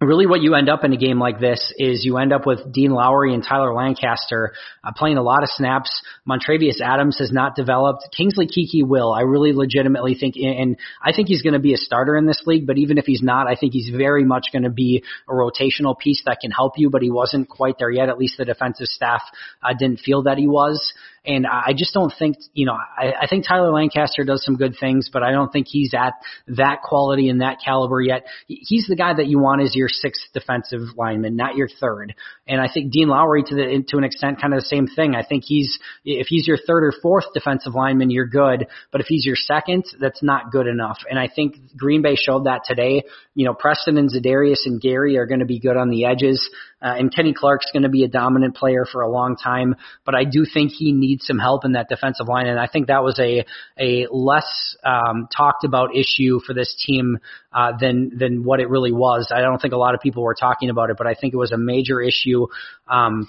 [0.00, 2.72] really what you end up in a game like this is you end up with
[2.72, 6.02] Dean Lowry and Tyler Lancaster uh, playing a lot of snaps.
[6.28, 8.08] Montravius Adams has not developed.
[8.16, 9.12] Kingsley Keke will.
[9.12, 12.42] I really legitimately think, and I think he's going to be a starter in this
[12.46, 15.32] league, but even if he's not, I think he's very much going to be a
[15.32, 18.08] rotational piece that can help you, but he wasn't quite there yet.
[18.08, 19.22] At least the defensive staff
[19.62, 20.92] uh, didn't feel that he was.
[21.26, 24.74] And I just don't think, you know, I, I think Tyler Lancaster does some good
[24.78, 26.12] things, but I don't think he's at
[26.48, 28.26] that quality and that caliber yet.
[28.46, 32.14] He's the guy that you want as your sixth defensive lineman, not your third.
[32.46, 35.14] And I think Dean Lowry, to the to an extent, kind of the same thing.
[35.14, 38.66] I think he's if he's your third or fourth defensive lineman, you're good.
[38.92, 40.98] But if he's your second, that's not good enough.
[41.08, 43.04] And I think Green Bay showed that today.
[43.34, 46.50] You know, Preston and Za'Darius and Gary are going to be good on the edges.
[46.84, 50.14] Uh, and Kenny Clark's going to be a dominant player for a long time, but
[50.14, 53.02] I do think he needs some help in that defensive line, and I think that
[53.02, 53.46] was a
[53.80, 57.20] a less um, talked about issue for this team
[57.54, 59.30] uh, than than what it really was.
[59.34, 61.36] I don't think a lot of people were talking about it, but I think it
[61.36, 62.46] was a major issue.
[62.88, 63.28] Um,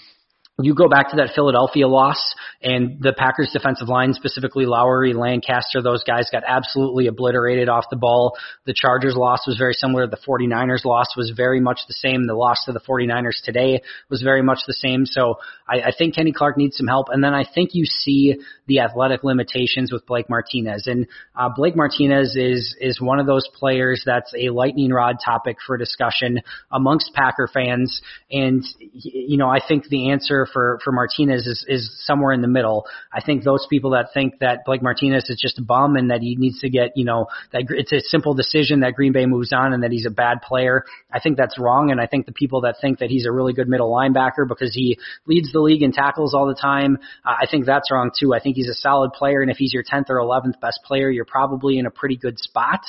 [0.61, 5.81] you go back to that Philadelphia loss and the Packers defensive line, specifically Lowry, Lancaster,
[5.81, 8.37] those guys got absolutely obliterated off the ball.
[8.65, 10.07] The Chargers loss was very similar.
[10.07, 12.25] The 49ers loss was very much the same.
[12.25, 15.05] The loss to the 49ers today was very much the same.
[15.05, 17.07] So I, I think Kenny Clark needs some help.
[17.09, 20.87] And then I think you see the athletic limitations with Blake Martinez.
[20.87, 25.57] And uh, Blake Martinez is, is one of those players that's a lightning rod topic
[25.67, 26.39] for discussion
[26.71, 28.01] amongst Packer fans.
[28.31, 32.47] And, you know, I think the answer for for Martinez is is somewhere in the
[32.47, 32.85] middle.
[33.11, 36.21] I think those people that think that Blake Martinez is just a bum and that
[36.21, 39.53] he needs to get, you know, that it's a simple decision that Green Bay moves
[39.53, 40.85] on and that he's a bad player.
[41.11, 43.53] I think that's wrong, and I think the people that think that he's a really
[43.53, 47.45] good middle linebacker because he leads the league in tackles all the time, uh, I
[47.49, 48.33] think that's wrong too.
[48.33, 51.09] I think he's a solid player, and if he's your 10th or 11th best player,
[51.09, 52.81] you're probably in a pretty good spot.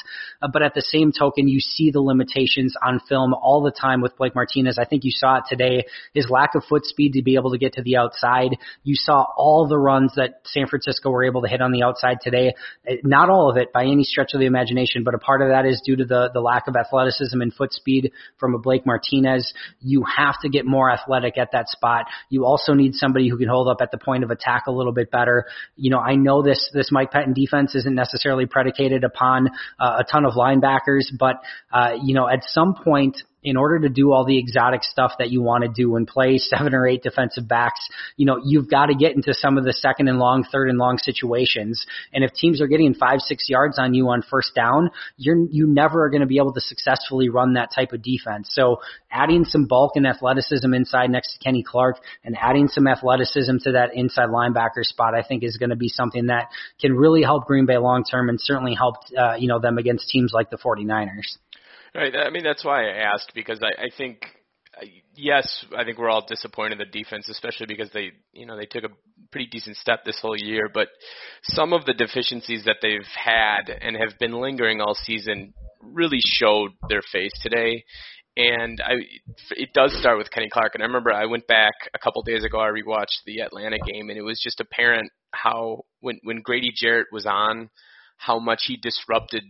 [0.43, 4.01] Uh, but at the same token, you see the limitations on film all the time
[4.01, 4.79] with Blake Martinez.
[4.79, 5.85] I think you saw it today.
[6.15, 8.57] His lack of foot speed to be able able to get to the outside.
[8.83, 12.19] You saw all the runs that San Francisco were able to hit on the outside
[12.21, 12.55] today.
[12.87, 15.49] Eh, not all of it by any stretch of the imagination, but a part of
[15.49, 18.85] that is due to the, the lack of athleticism and foot speed from a Blake
[18.85, 19.53] Martinez.
[19.81, 22.07] You have to get more athletic at that spot.
[22.29, 24.93] You also need somebody who can hold up at the point of attack a little
[24.93, 25.47] bit better.
[25.77, 30.05] You know, I know this, this Mike Pettine defense isn't necessarily predicated upon uh, a
[30.05, 31.37] ton of linebackers, but,
[31.73, 35.31] uh, you know, at some point, in order to do all the exotic stuff that
[35.31, 38.87] you want to do and play seven or eight defensive backs, you know, you've got
[38.87, 41.87] to get into some of the second and long, third and long situations.
[42.13, 45.67] And if teams are getting five, six yards on you on first down, you're, you
[45.67, 48.49] never are going to be able to successfully run that type of defense.
[48.53, 53.57] So adding some bulk and athleticism inside next to Kenny Clark and adding some athleticism
[53.63, 56.49] to that inside linebacker spot, I think is going to be something that
[56.81, 60.09] can really help Green Bay long term and certainly help, uh, you know, them against
[60.09, 61.39] teams like the 49ers.
[61.97, 62.15] Right.
[62.15, 64.19] I mean, that's why I asked because I, I think,
[65.15, 68.67] yes, I think we're all disappointed in the defense, especially because they, you know, they
[68.67, 68.91] took a
[69.33, 70.69] pretty decent step this whole year.
[70.73, 70.89] But
[71.45, 76.73] some of the deficiencies that they've had and have been lingering all season really showed
[76.91, 77.83] their face today.
[78.37, 78.97] And I,
[79.53, 80.75] it does start with Kenny Clark.
[80.75, 82.61] And I remember I went back a couple days ago.
[82.61, 87.07] I rewatched the Atlanta game, and it was just apparent how when when Grady Jarrett
[87.11, 87.71] was on,
[88.19, 89.43] how much he disrupted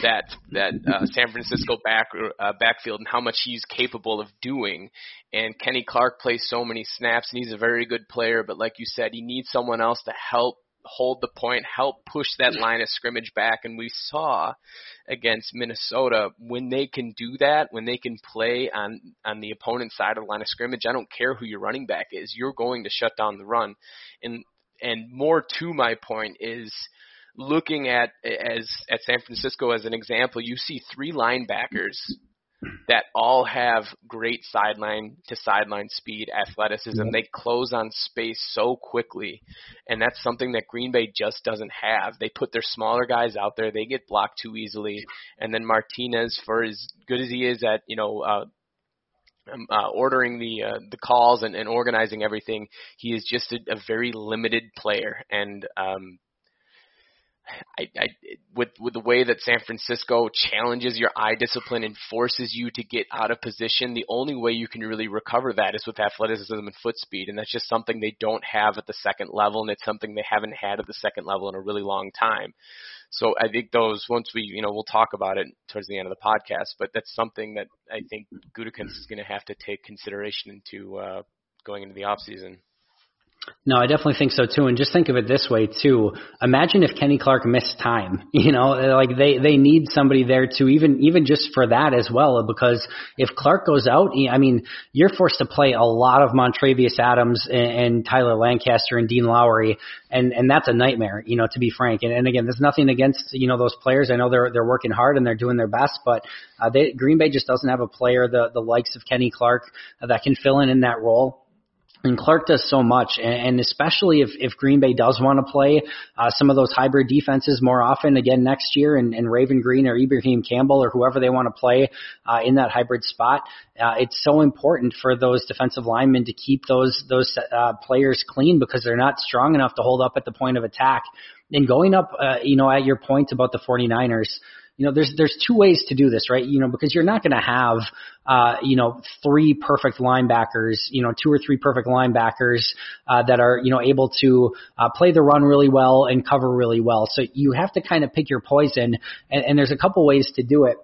[0.00, 4.90] that that uh, San Francisco back uh, backfield and how much he's capable of doing.
[5.32, 8.42] And Kenny Clark plays so many snaps, and he's a very good player.
[8.42, 12.26] But like you said, he needs someone else to help hold the point, help push
[12.38, 13.60] that line of scrimmage back.
[13.64, 14.54] And we saw
[15.08, 19.96] against Minnesota when they can do that, when they can play on on the opponent's
[19.96, 20.82] side of the line of scrimmage.
[20.88, 23.74] I don't care who your running back is, you're going to shut down the run.
[24.22, 24.44] And
[24.80, 26.72] and more to my point is
[27.36, 31.96] looking at as at San Francisco as an example, you see three linebackers
[32.88, 37.10] that all have great sideline to sideline speed, athleticism.
[37.10, 39.42] They close on space so quickly,
[39.88, 42.14] and that's something that Green Bay just doesn't have.
[42.20, 45.04] They put their smaller guys out there, they get blocked too easily,
[45.38, 48.20] and then Martinez, for as good as he is at you know.
[48.20, 48.44] Uh,
[49.52, 53.58] um, uh, ordering the uh, the calls and, and organizing everything, he is just a,
[53.72, 56.20] a very limited player, and um,
[57.78, 58.08] I, I,
[58.54, 62.82] with with the way that San Francisco challenges your eye discipline and forces you to
[62.82, 66.54] get out of position, the only way you can really recover that is with athleticism
[66.54, 69.70] and foot speed, and that's just something they don't have at the second level, and
[69.70, 72.52] it's something they haven't had at the second level in a really long time.
[73.10, 76.08] So I think those once we you know we'll talk about it towards the end
[76.08, 79.54] of the podcast, but that's something that I think Gutekunst is going to have to
[79.54, 81.22] take consideration into uh,
[81.64, 82.58] going into the off season.
[83.64, 84.66] No, I definitely think so too.
[84.66, 86.12] And just think of it this way too.
[86.40, 88.28] Imagine if Kenny Clark missed time.
[88.42, 92.08] You know, like they they need somebody there to even even just for that as
[92.12, 92.44] well.
[92.44, 96.98] Because if Clark goes out, I mean, you're forced to play a lot of Montravius
[96.98, 99.78] Adams and, and Tyler Lancaster and Dean Lowry,
[100.10, 101.22] and and that's a nightmare.
[101.24, 102.02] You know, to be frank.
[102.02, 104.10] And, and again, there's nothing against you know those players.
[104.10, 106.24] I know they're they're working hard and they're doing their best, but
[106.60, 109.62] uh, they, Green Bay just doesn't have a player the the likes of Kenny Clark
[110.00, 111.41] uh, that can fill in in that role
[112.04, 115.82] and Clark does so much, and especially if, if Green Bay does want to play
[116.18, 119.86] uh, some of those hybrid defenses more often again next year, and, and Raven Greene
[119.86, 121.90] or Ibraheim Campbell or whoever they want to play
[122.26, 123.42] uh, in that hybrid spot,
[123.78, 128.58] uh, it's so important for those defensive linemen to keep those those uh, players clean
[128.58, 131.04] because they're not strong enough to hold up at the point of attack.
[131.52, 134.38] And going up, uh, you know, at your point about the 49ers,
[134.76, 136.44] you know, there's there's two ways to do this, right?
[136.44, 137.78] You know, because you're not going to have,
[138.26, 142.72] uh, you know, three perfect linebackers, you know, two or three perfect linebackers
[143.06, 146.50] uh, that are, you know, able to uh, play the run really well and cover
[146.50, 147.06] really well.
[147.10, 148.96] So you have to kind of pick your poison,
[149.30, 150.78] and, and there's a couple ways to do it.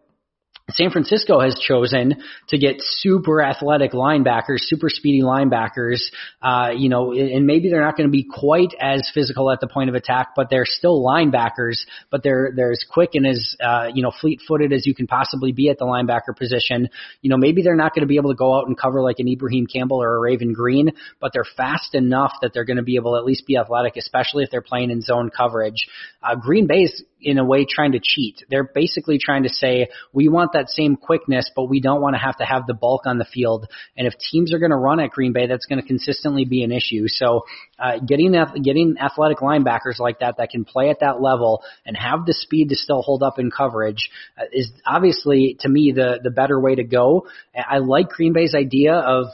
[0.70, 6.00] San Francisco has chosen to get super athletic linebackers, super speedy linebackers,
[6.42, 9.66] uh, you know, and maybe they're not going to be quite as physical at the
[9.66, 11.78] point of attack, but they're still linebackers,
[12.10, 15.06] but they're, they're as quick and as, uh, you know, fleet footed as you can
[15.06, 16.88] possibly be at the linebacker position.
[17.22, 19.20] You know, maybe they're not going to be able to go out and cover like
[19.20, 22.82] an Ibraheim Campbell or a Raven Greene, but they're fast enough that they're going to
[22.82, 25.88] be able to at least be athletic, especially if they're playing in zone coverage.
[26.22, 28.44] Uh, Green Bay's in a way trying to cheat.
[28.50, 32.18] They're basically trying to say, we want that same quickness, but we don't want to
[32.18, 33.68] have to have the bulk on the field.
[33.96, 36.62] And if teams are going to run at Green Bay, that's going to consistently be
[36.62, 37.08] an issue.
[37.08, 37.44] So,
[37.78, 42.26] uh, getting, getting athletic linebackers like that that can play at that level and have
[42.26, 46.30] the speed to still hold up in coverage uh, is obviously, to me, the, the
[46.30, 47.26] better way to go.
[47.54, 49.26] I like Green Bay's idea of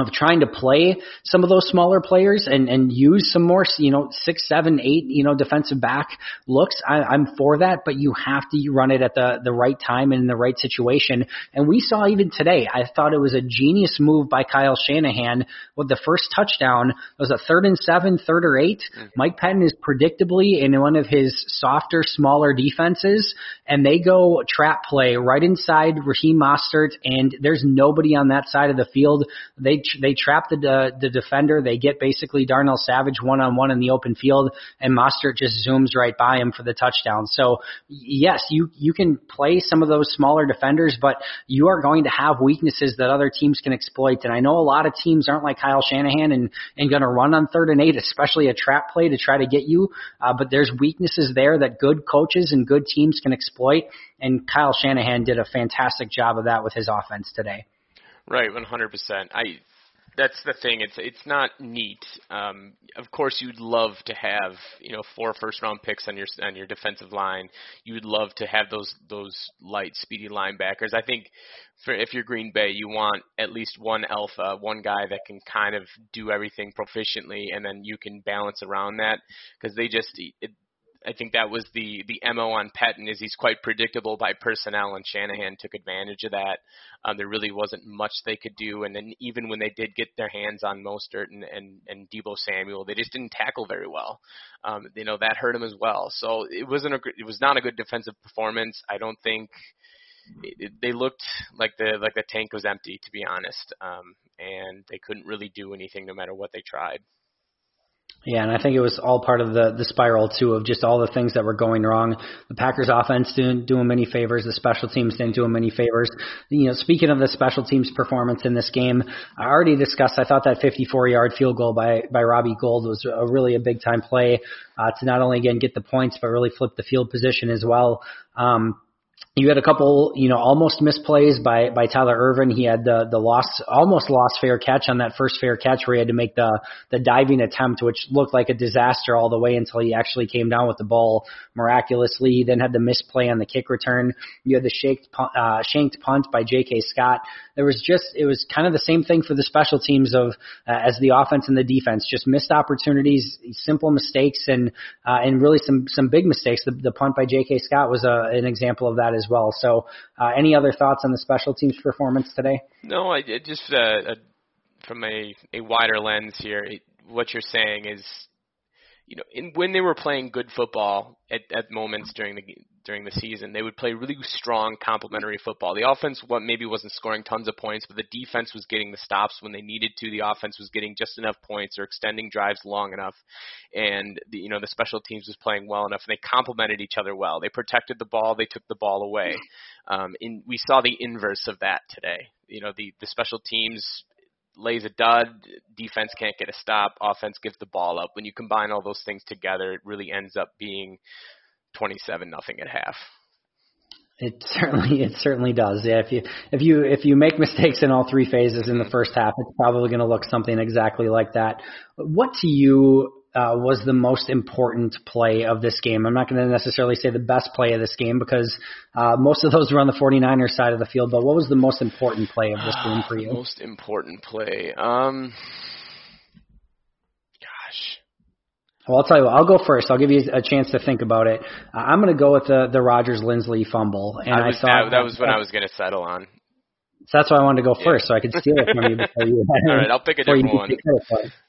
[0.00, 3.92] of trying to play some of those smaller players and, and use some more, you
[3.92, 6.08] know, six, seven, eight, you know, defensive back
[6.48, 6.82] looks.
[6.86, 10.10] I, I'm for that, but you have to run it at the, the right time
[10.10, 11.26] and in the right situation.
[11.52, 15.46] And we saw even today, I thought it was a genius move by Kyle Shanahan
[15.76, 16.90] with the first touchdown.
[16.90, 19.06] It was a third and seven, third or 8 mm-hmm.
[19.16, 23.32] Mike Pettine is predictably in one of his softer, smaller defenses,
[23.64, 28.70] and they go trap play right inside Raheem Mostert, and there's nobody on that side
[28.70, 29.26] of the field.
[29.56, 31.62] They they trap the the defender.
[31.62, 35.66] They get basically Darnell Savage one on one in the open field, and Mostert just
[35.66, 37.26] zooms right by him for the touchdown.
[37.26, 37.58] So
[37.88, 41.16] yes, you you can play some of those smaller defenders, but
[41.46, 44.24] you are going to have weaknesses that other teams can exploit.
[44.24, 47.08] And I know a lot of teams aren't like Kyle Shanahan and and going to
[47.08, 49.90] run on third and eight, especially a trap play to try to get you.
[50.20, 53.84] Uh, but there's weaknesses there that good coaches and good teams can exploit.
[54.20, 57.66] And Kyle Shanahan did a fantastic job of that with his offense today.
[58.28, 59.28] Right, 100%.
[59.34, 59.42] I
[60.16, 60.80] that's the thing.
[60.80, 62.04] It's it's not neat.
[62.30, 66.26] Um, of course, you'd love to have you know four first round picks on your
[66.42, 67.48] on your defensive line.
[67.84, 70.94] You'd love to have those those light, speedy linebackers.
[70.94, 71.26] I think
[71.84, 75.40] for if you're Green Bay, you want at least one alpha, one guy that can
[75.50, 79.18] kind of do everything proficiently, and then you can balance around that
[79.60, 80.10] because they just
[80.40, 80.50] it,
[81.06, 84.94] I think that was the the mo on Pettine is he's quite predictable by personnel,
[84.94, 86.60] and Shanahan took advantage of that.
[87.04, 90.08] Um, there really wasn't much they could do, and then even when they did get
[90.16, 94.20] their hands on Mostert and and, and Deebo Samuel, they just didn't tackle very well.
[94.64, 96.08] Um, you know that hurt him as well.
[96.10, 98.80] So it wasn't a it was not a good defensive performance.
[98.88, 99.50] I don't think.
[100.80, 101.22] They looked
[101.58, 105.52] like the like the tank was empty, to be honest, um, and they couldn't really
[105.54, 107.00] do anything no matter what they tried.
[108.26, 110.82] Yeah, and I think it was all part of the the spiral too of just
[110.82, 112.16] all the things that were going wrong.
[112.48, 114.44] The Packers offense didn't do them any favors.
[114.44, 116.10] The special teams didn't do them any favors.
[116.48, 119.02] You know, speaking of the special teams performance in this game,
[119.36, 120.14] I already discussed.
[120.16, 123.60] I thought that 54 yard field goal by by Robbie Gould was a really a
[123.60, 124.40] big time play
[124.78, 127.62] uh, to not only again get the points but really flip the field position as
[127.66, 128.02] well.
[128.36, 128.80] Um,
[129.36, 132.50] you had a couple, you know, almost misplays by by Tyler Ervin.
[132.50, 135.96] He had the the lost, almost lost fair catch on that first fair catch where
[135.96, 136.60] he had to make the
[136.90, 140.48] the diving attempt, which looked like a disaster all the way until he actually came
[140.48, 141.26] down with the ball
[141.56, 142.30] miraculously.
[142.30, 144.14] He then had the misplay on the kick return.
[144.44, 146.82] You had the shanked uh, shanked punt by J.K.
[146.82, 147.22] Scott.
[147.56, 150.34] There was just it was kind of the same thing for the special teams of
[150.68, 154.70] uh, as the offense and the defense, just missed opportunities, simple mistakes, and
[155.04, 156.64] uh, and really some some big mistakes.
[156.64, 157.58] The, the punt by J.K.
[157.58, 159.52] Scott was a, an example of that as well.
[159.58, 159.86] So,
[160.20, 162.60] uh, any other thoughts on the special teams performance today?
[162.82, 164.14] No, I just uh, uh,
[164.86, 168.04] from a a wider lens here, it, what you're saying is,
[169.06, 172.42] you know, in, when they were playing good football at, at moments during the
[172.84, 173.52] during the season.
[173.52, 175.74] They would play really strong complementary football.
[175.74, 178.96] The offense what maybe wasn't scoring tons of points, but the defense was getting the
[178.96, 180.10] stops when they needed to.
[180.10, 183.14] The offense was getting just enough points or extending drives long enough.
[183.74, 186.98] And the, you know, the special teams was playing well enough and they complemented each
[186.98, 187.40] other well.
[187.40, 189.36] They protected the ball, they took the ball away.
[189.86, 192.28] Um, in, we saw the inverse of that today.
[192.48, 194.04] You know, the, the special teams
[194.56, 195.28] lays a dud,
[195.76, 198.10] defense can't get a stop, offense gives the ball up.
[198.14, 200.98] When you combine all those things together, it really ends up being
[201.74, 202.96] 27 nothing at half.
[204.18, 205.82] It certainly it certainly does.
[205.84, 206.22] Yeah, if you
[206.52, 209.56] if you if you make mistakes in all three phases in the first half, it's
[209.56, 211.60] probably going to look something exactly like that.
[211.96, 216.06] What to you uh, was the most important play of this game?
[216.06, 218.56] I'm not going to necessarily say the best play of this game because
[218.94, 221.10] uh, most of those were on the 49ers side of the field.
[221.10, 223.32] But what was the most important play of this game for you?
[223.32, 224.72] most important play.
[224.76, 225.32] Um,
[228.88, 229.34] Well, I'll tell you what.
[229.34, 229.90] I'll go first.
[229.90, 231.40] I'll give you a chance to think about it.
[231.72, 234.60] Uh, I'm going to go with the the Rodgers Linsley fumble, and I, was, I
[234.60, 236.26] thought that, that was what I was going to settle on.
[237.06, 238.08] So that's why I wanted to go first, yeah.
[238.08, 239.44] so I could steal it from you before you.
[239.68, 240.70] all right, I'll pick a different one.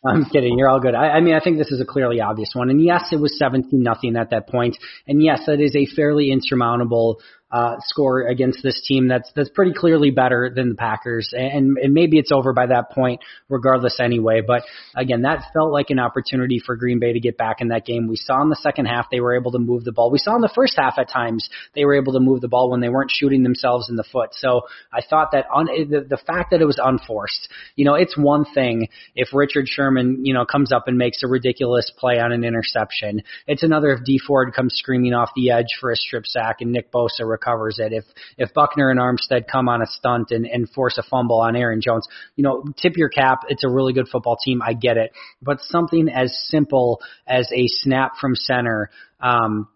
[0.05, 0.57] I'm kidding.
[0.57, 0.95] You're all good.
[0.95, 2.69] I, I mean, I think this is a clearly obvious one.
[2.69, 4.75] And yes, it was 17 nothing at that point.
[5.07, 7.21] And yes, that is a fairly insurmountable
[7.55, 11.93] uh, score against this team that's that's pretty clearly better than the Packers, and, and
[11.93, 14.41] maybe it's over by that point, regardless anyway.
[14.45, 17.85] But again, that felt like an opportunity for Green Bay to get back in that
[17.85, 18.09] game.
[18.09, 20.11] We saw in the second half they were able to move the ball.
[20.11, 22.69] We saw in the first half at times they were able to move the ball
[22.69, 24.31] when they weren't shooting themselves in the foot.
[24.33, 27.47] So I thought that on the, the fact that it was unforced,
[27.77, 31.27] you know, it's one thing if Richard Sherman, you know, comes up and makes a
[31.27, 33.21] ridiculous play on an interception.
[33.47, 36.73] It's another if Dee Ford comes screaming off the edge for a strip sack and
[36.73, 37.93] Nick Bosa recovers it.
[37.93, 38.05] If
[38.37, 41.81] if Buckner and Armstead come on a stunt and, and force a fumble on Aaron
[41.81, 43.41] Jones, you know, tip your cap.
[43.49, 44.61] It's a really good football team.
[44.61, 48.89] I get it, but something as simple as a snap from center.
[49.19, 49.69] Um,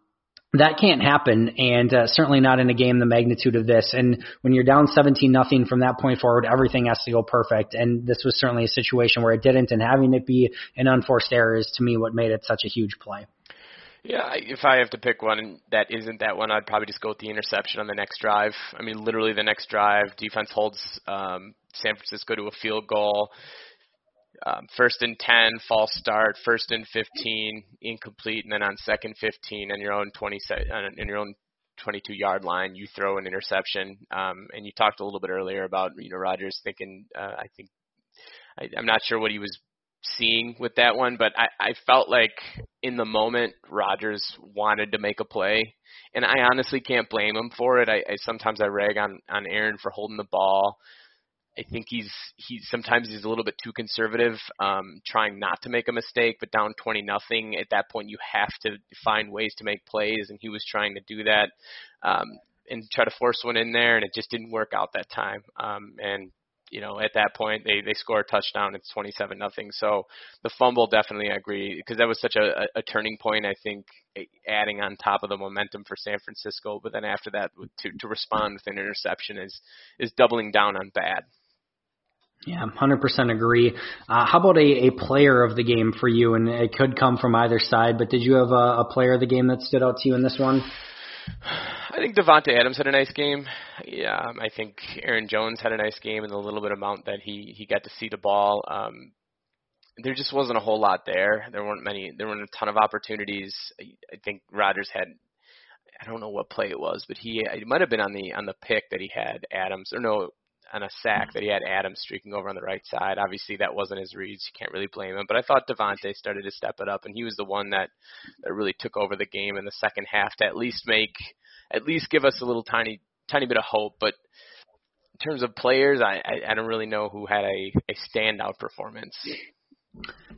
[0.54, 3.94] that can't happen, and uh, certainly not in a game the magnitude of this.
[3.96, 7.76] And when you're down 17 nothing from that point forward, everything has to go perfect.
[7.76, 11.32] And this was certainly a situation where it didn't, and having it be an unforced
[11.32, 13.28] error is to me what made it such a huge play.
[14.04, 17.10] Yeah, if I have to pick one that isn't that one, I'd probably just go
[17.10, 18.54] with the interception on the next drive.
[18.78, 23.30] I mean, literally the next drive, defense holds um, San Francisco to a field goal.
[24.46, 26.38] Um, first and 10, false start.
[26.46, 28.46] First and 15, incomplete.
[28.46, 30.38] And then on second 15, on your own 20,
[30.98, 31.34] in your own
[31.84, 33.98] 22 yard line, you throw an interception.
[34.12, 37.48] Um, and you talked a little bit earlier about, you know, Rodgers thinking, uh, I
[37.58, 37.70] think,
[38.58, 39.60] I, I'm not sure what he was
[40.04, 42.32] seeing with that one, but I, I felt like
[42.82, 44.24] in the moment Rodgers
[44.56, 45.76] wanted to make a play,
[46.14, 47.90] and I honestly can't blame him for it.
[47.90, 50.78] I, I sometimes I rag on on Aaron for holding the ball.
[51.58, 55.70] I think he's he's sometimes he's a little bit too conservative, um, trying not to
[55.70, 56.38] make a mistake.
[56.40, 60.28] But down twenty nothing, at that point you have to find ways to make plays,
[60.30, 61.50] and he was trying to do that
[62.04, 62.28] um,
[62.70, 65.44] and try to force one in there, and it just didn't work out that time.
[65.60, 66.32] Um, and
[66.72, 68.76] you know, at that point they they score a touchdown.
[68.76, 69.70] It's twenty seven nothing.
[69.72, 70.04] So
[70.44, 73.46] the fumble definitely I agree because that was such a, a turning point.
[73.46, 73.86] I think
[74.48, 78.08] adding on top of the momentum for San Francisco, but then after that to to
[78.08, 79.60] respond with an interception is
[80.00, 81.24] is doubling down on bad.
[82.46, 83.76] Yeah, 100% agree.
[84.08, 86.36] Uh, how about a, a player of the game for you?
[86.36, 89.20] And it could come from either side, but did you have a, a player of
[89.20, 90.64] the game that stood out to you in this one?
[91.92, 93.48] I think Davante Adams had a nice game.
[93.84, 97.06] Yeah, um, I think Aaron Jones had a nice game in the little bit amount
[97.06, 98.64] that he he got to see the ball.
[98.68, 99.12] Um,
[100.04, 101.48] there just wasn't a whole lot there.
[101.52, 102.12] There weren't many.
[102.16, 103.56] There weren't a ton of opportunities.
[103.82, 105.08] I think Rodgers had.
[106.02, 108.34] I don't know what play it was, but he it might have been on the
[108.34, 110.30] on the pick that he had Adams or no
[110.74, 113.18] on a sack that he had Adams streaking over on the right side.
[113.18, 114.48] Obviously, that wasn't his reads.
[114.48, 115.26] You can't really blame him.
[115.28, 117.90] But I thought Davante started to step it up, and he was the one that
[118.44, 121.16] that really took over the game in the second half to at least make
[121.72, 123.96] at least give us a little tiny tiny bit of hope.
[124.00, 124.16] But
[125.14, 128.60] in terms of players, I I, I don't really know who had a a standout
[128.60, 129.18] performance.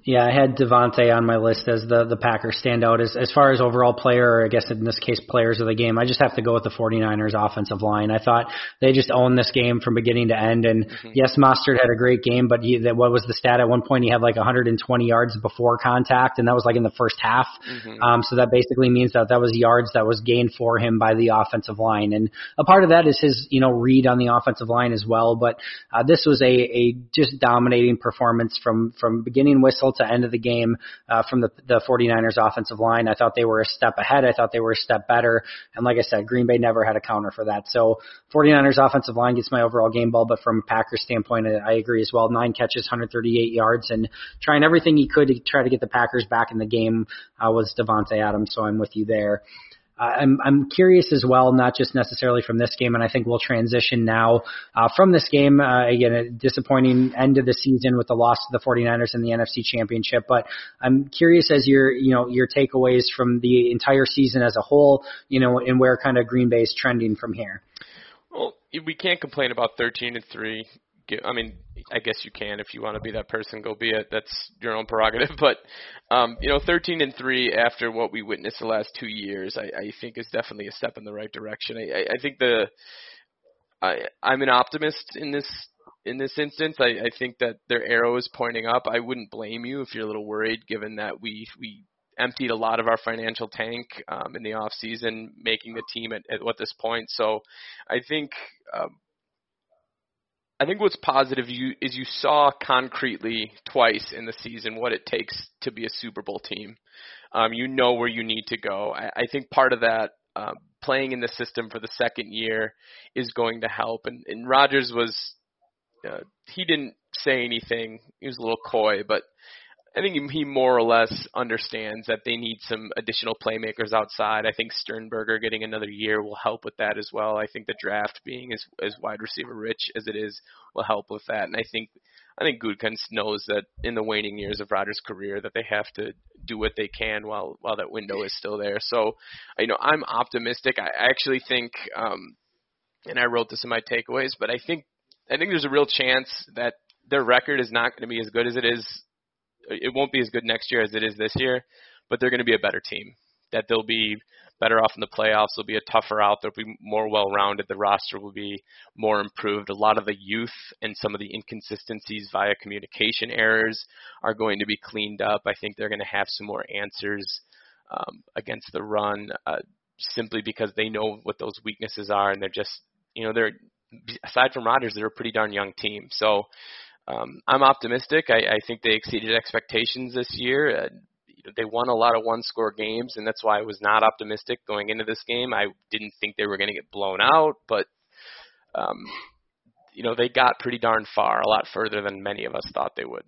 [0.03, 3.01] Yeah, I had Davante on my list as the the Packers standout.
[3.01, 5.75] As as far as overall player, or I guess in this case players of the
[5.75, 8.09] game, I just have to go with the 49ers offensive line.
[8.09, 8.47] I thought
[8.79, 10.65] they just owned this game from beginning to end.
[10.65, 11.09] And mm-hmm.
[11.13, 13.83] yes, Mostert had a great game, but he, that what was the stat at one
[13.83, 14.03] point?
[14.03, 17.47] He had like 120 yards before contact, and that was like in the first half.
[17.69, 18.01] Mm-hmm.
[18.01, 21.13] Um, so that basically means that that was yards that was gained for him by
[21.13, 24.33] the offensive line, and a part of that is his you know read on the
[24.33, 25.35] offensive line as well.
[25.35, 25.57] But
[25.93, 30.31] uh, this was a a just dominating performance from from beginning whistle to end of
[30.31, 30.77] the game
[31.09, 33.07] uh, from the, the 49ers offensive line.
[33.07, 34.25] I thought they were a step ahead.
[34.25, 35.43] I thought they were a step better.
[35.75, 37.63] And like I said, Green Bay never had a counter for that.
[37.67, 37.99] So
[38.33, 42.01] 49ers offensive line gets my overall game ball, but from a Packers standpoint, I agree
[42.01, 42.29] as well.
[42.29, 44.09] Nine catches, 138 yards, and
[44.41, 47.07] trying everything he could to try to get the Packers back in the game
[47.39, 48.51] uh, was Davante Adams.
[48.53, 49.41] So I'm with you there.
[50.01, 53.27] Uh, I'm, I'm curious as well, not just necessarily from this game, and I think
[53.27, 54.41] we'll transition now
[54.73, 55.61] uh, from this game.
[55.61, 59.21] Uh, again, a disappointing end of the season with the loss to the 49ers in
[59.21, 60.47] the NFC Championship, but
[60.81, 65.05] I'm curious as your, you know, your takeaways from the entire season as a whole,
[65.29, 67.61] you know, and where kind of Green Bay is trending from here.
[68.31, 70.65] Well, we can't complain about 13 and three
[71.23, 71.53] I mean,
[71.91, 74.07] I guess you can if you want to be that person, go be it.
[74.11, 75.29] That's your own prerogative.
[75.39, 75.57] But
[76.09, 79.65] um, you know, 13 and three after what we witnessed the last two years, I,
[79.77, 81.77] I think is definitely a step in the right direction.
[81.77, 82.67] I, I, I think the
[83.81, 85.47] I, I'm an optimist in this
[86.05, 86.77] in this instance.
[86.79, 88.83] I, I think that their arrow is pointing up.
[88.87, 91.83] I wouldn't blame you if you're a little worried, given that we we
[92.19, 96.11] emptied a lot of our financial tank um, in the off season, making the team
[96.11, 97.09] at, at what this point.
[97.09, 97.41] So
[97.89, 98.31] I think
[98.77, 98.97] um,
[100.61, 105.07] I think what's positive you, is you saw concretely twice in the season what it
[105.07, 106.75] takes to be a Super Bowl team.
[107.31, 108.93] Um, you know where you need to go.
[108.93, 110.53] I, I think part of that um,
[110.83, 112.75] playing in the system for the second year
[113.15, 114.01] is going to help.
[114.05, 115.33] And, and Rodgers was
[116.07, 117.99] uh, he didn't say anything.
[118.19, 119.23] He was a little coy, but
[119.95, 124.45] I think he more or less understands that they need some additional playmakers outside.
[124.45, 127.35] I think Sternberger getting another year will help with that as well.
[127.35, 130.39] I think the draft being as as wide receiver rich as it is
[130.73, 131.43] will help with that.
[131.43, 131.89] And I think
[132.39, 135.91] I think Gutekunst knows that in the waning years of Rodgers' career that they have
[135.95, 136.13] to
[136.45, 138.77] do what they can while while that window is still there.
[138.79, 139.17] So,
[139.59, 140.77] you know, I'm optimistic.
[140.79, 142.37] I actually think, um,
[143.05, 144.85] and I wrote this in my takeaways, but I think
[145.29, 146.75] I think there's a real chance that
[147.09, 149.03] their record is not going to be as good as it is
[149.69, 151.65] it won't be as good next year as it is this year,
[152.09, 153.15] but they're going to be a better team.
[153.51, 154.17] That they'll be
[154.59, 155.47] better off in the playoffs.
[155.55, 156.37] They'll be a tougher out.
[156.41, 157.65] They'll be more well-rounded.
[157.67, 158.63] The roster will be
[158.95, 159.69] more improved.
[159.69, 163.83] A lot of the youth and some of the inconsistencies via communication errors
[164.23, 165.41] are going to be cleaned up.
[165.45, 167.41] I think they're going to have some more answers
[167.91, 169.29] um, against the run.
[169.45, 169.57] Uh,
[169.99, 172.71] simply because they know what those weaknesses are, and they're just,
[173.13, 173.51] you know, they're
[174.23, 176.07] aside from Rodgers, they're a pretty darn young team.
[176.11, 176.43] So
[177.07, 178.25] um, I'm optimistic.
[178.29, 180.85] I, I think they exceeded expectations this year.
[180.85, 180.89] Uh,
[181.57, 184.89] they won a lot of one-score games, and that's why I was not optimistic going
[184.89, 185.53] into this game.
[185.53, 187.87] I didn't think they were going to get blown out, but
[188.75, 188.97] um,
[189.93, 192.95] you know they got pretty darn far, a lot further than many of us thought
[192.95, 193.23] they would.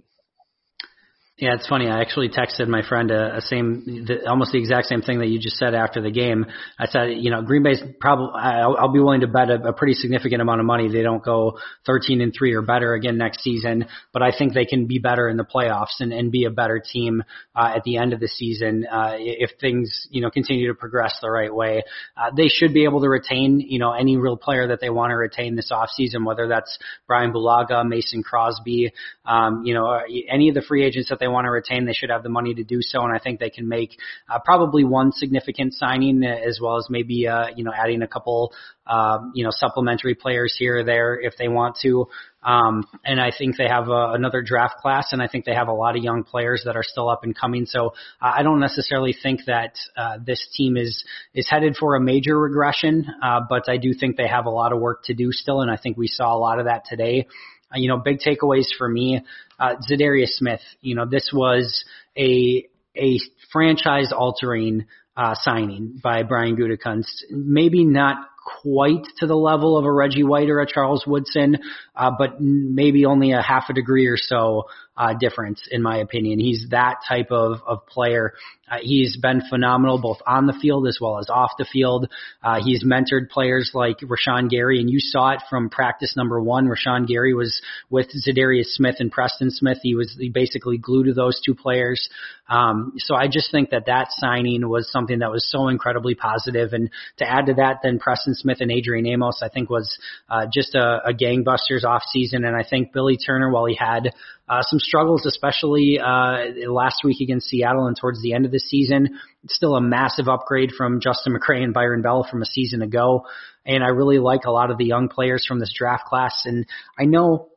[1.39, 1.87] Yeah, it's funny.
[1.87, 5.29] I actually texted my friend a, a same, the, almost the exact same thing that
[5.29, 6.45] you just said after the game.
[6.77, 9.73] I said, you know, Green Bay's probably, I'll, I'll be willing to bet a, a
[9.73, 11.57] pretty significant amount of money they don't go
[11.87, 13.87] 13 and three or better again next season.
[14.13, 16.79] But I think they can be better in the playoffs and, and be a better
[16.79, 17.23] team
[17.55, 21.17] uh, at the end of the season uh, if things, you know, continue to progress
[21.19, 21.81] the right way.
[22.15, 25.09] Uh, they should be able to retain, you know, any real player that they want
[25.09, 26.77] to retain this offseason, whether that's
[27.07, 28.93] Brian Bulaga, Mason Crosby,
[29.25, 32.09] um, you know, any of the free agents that they want to retain, they should
[32.09, 33.01] have the money to do so.
[33.03, 33.97] And I think they can make
[34.29, 38.51] uh, probably one significant signing as well as maybe, uh, you know, adding a couple,
[38.85, 42.07] um, you know, supplementary players here or there if they want to.
[42.43, 45.69] Um, and I think they have a, another draft class, and I think they have
[45.69, 47.65] a lot of young players that are still up and coming.
[47.65, 52.01] So uh, I don't necessarily think that uh, this team is is headed for a
[52.01, 55.31] major regression, uh, but I do think they have a lot of work to do
[55.31, 57.27] still, and I think we saw a lot of that today.
[57.73, 59.21] Uh, you know, big takeaways for me.
[59.59, 60.61] Uh, Za'Darius Smith.
[60.81, 61.83] You know, this was
[62.17, 63.19] a a
[63.51, 67.23] franchise altering uh, signing by Brian Gutekunst.
[67.29, 68.17] Maybe not
[68.61, 71.57] quite to the level of a Reggie White or a Charles Woodson,
[71.95, 74.65] uh, but maybe only a half a degree or so
[74.95, 76.39] uh, difference, in my opinion.
[76.39, 78.33] He's that type of, of player.
[78.69, 82.09] Uh, he's been phenomenal both on the field as well as off the field.
[82.43, 86.67] Uh, he's mentored players like Rashan Gary, and you saw it from practice number one.
[86.67, 89.79] Rashan Gary was with Za'Darius Smith and Preston Smith.
[89.81, 92.09] He was he basically glued to those two players.
[92.47, 96.73] Um, so I just think that that signing was something that was so incredibly positive.
[96.73, 99.97] And to add to that, then Preston Smith and Adrian Amos, I think was
[100.29, 102.45] uh, just a, a gangbusters off season.
[102.45, 104.11] And I think Billy Turner, while he had
[104.47, 108.59] uh, some struggles, especially uh, last week against Seattle and towards the end of the
[108.59, 109.19] season.
[109.47, 113.25] Still a massive upgrade from Justin McCray and Byron Bell from a season ago.
[113.65, 116.43] And I really like a lot of the young players from this draft class.
[116.45, 116.65] And
[116.99, 117.49] I know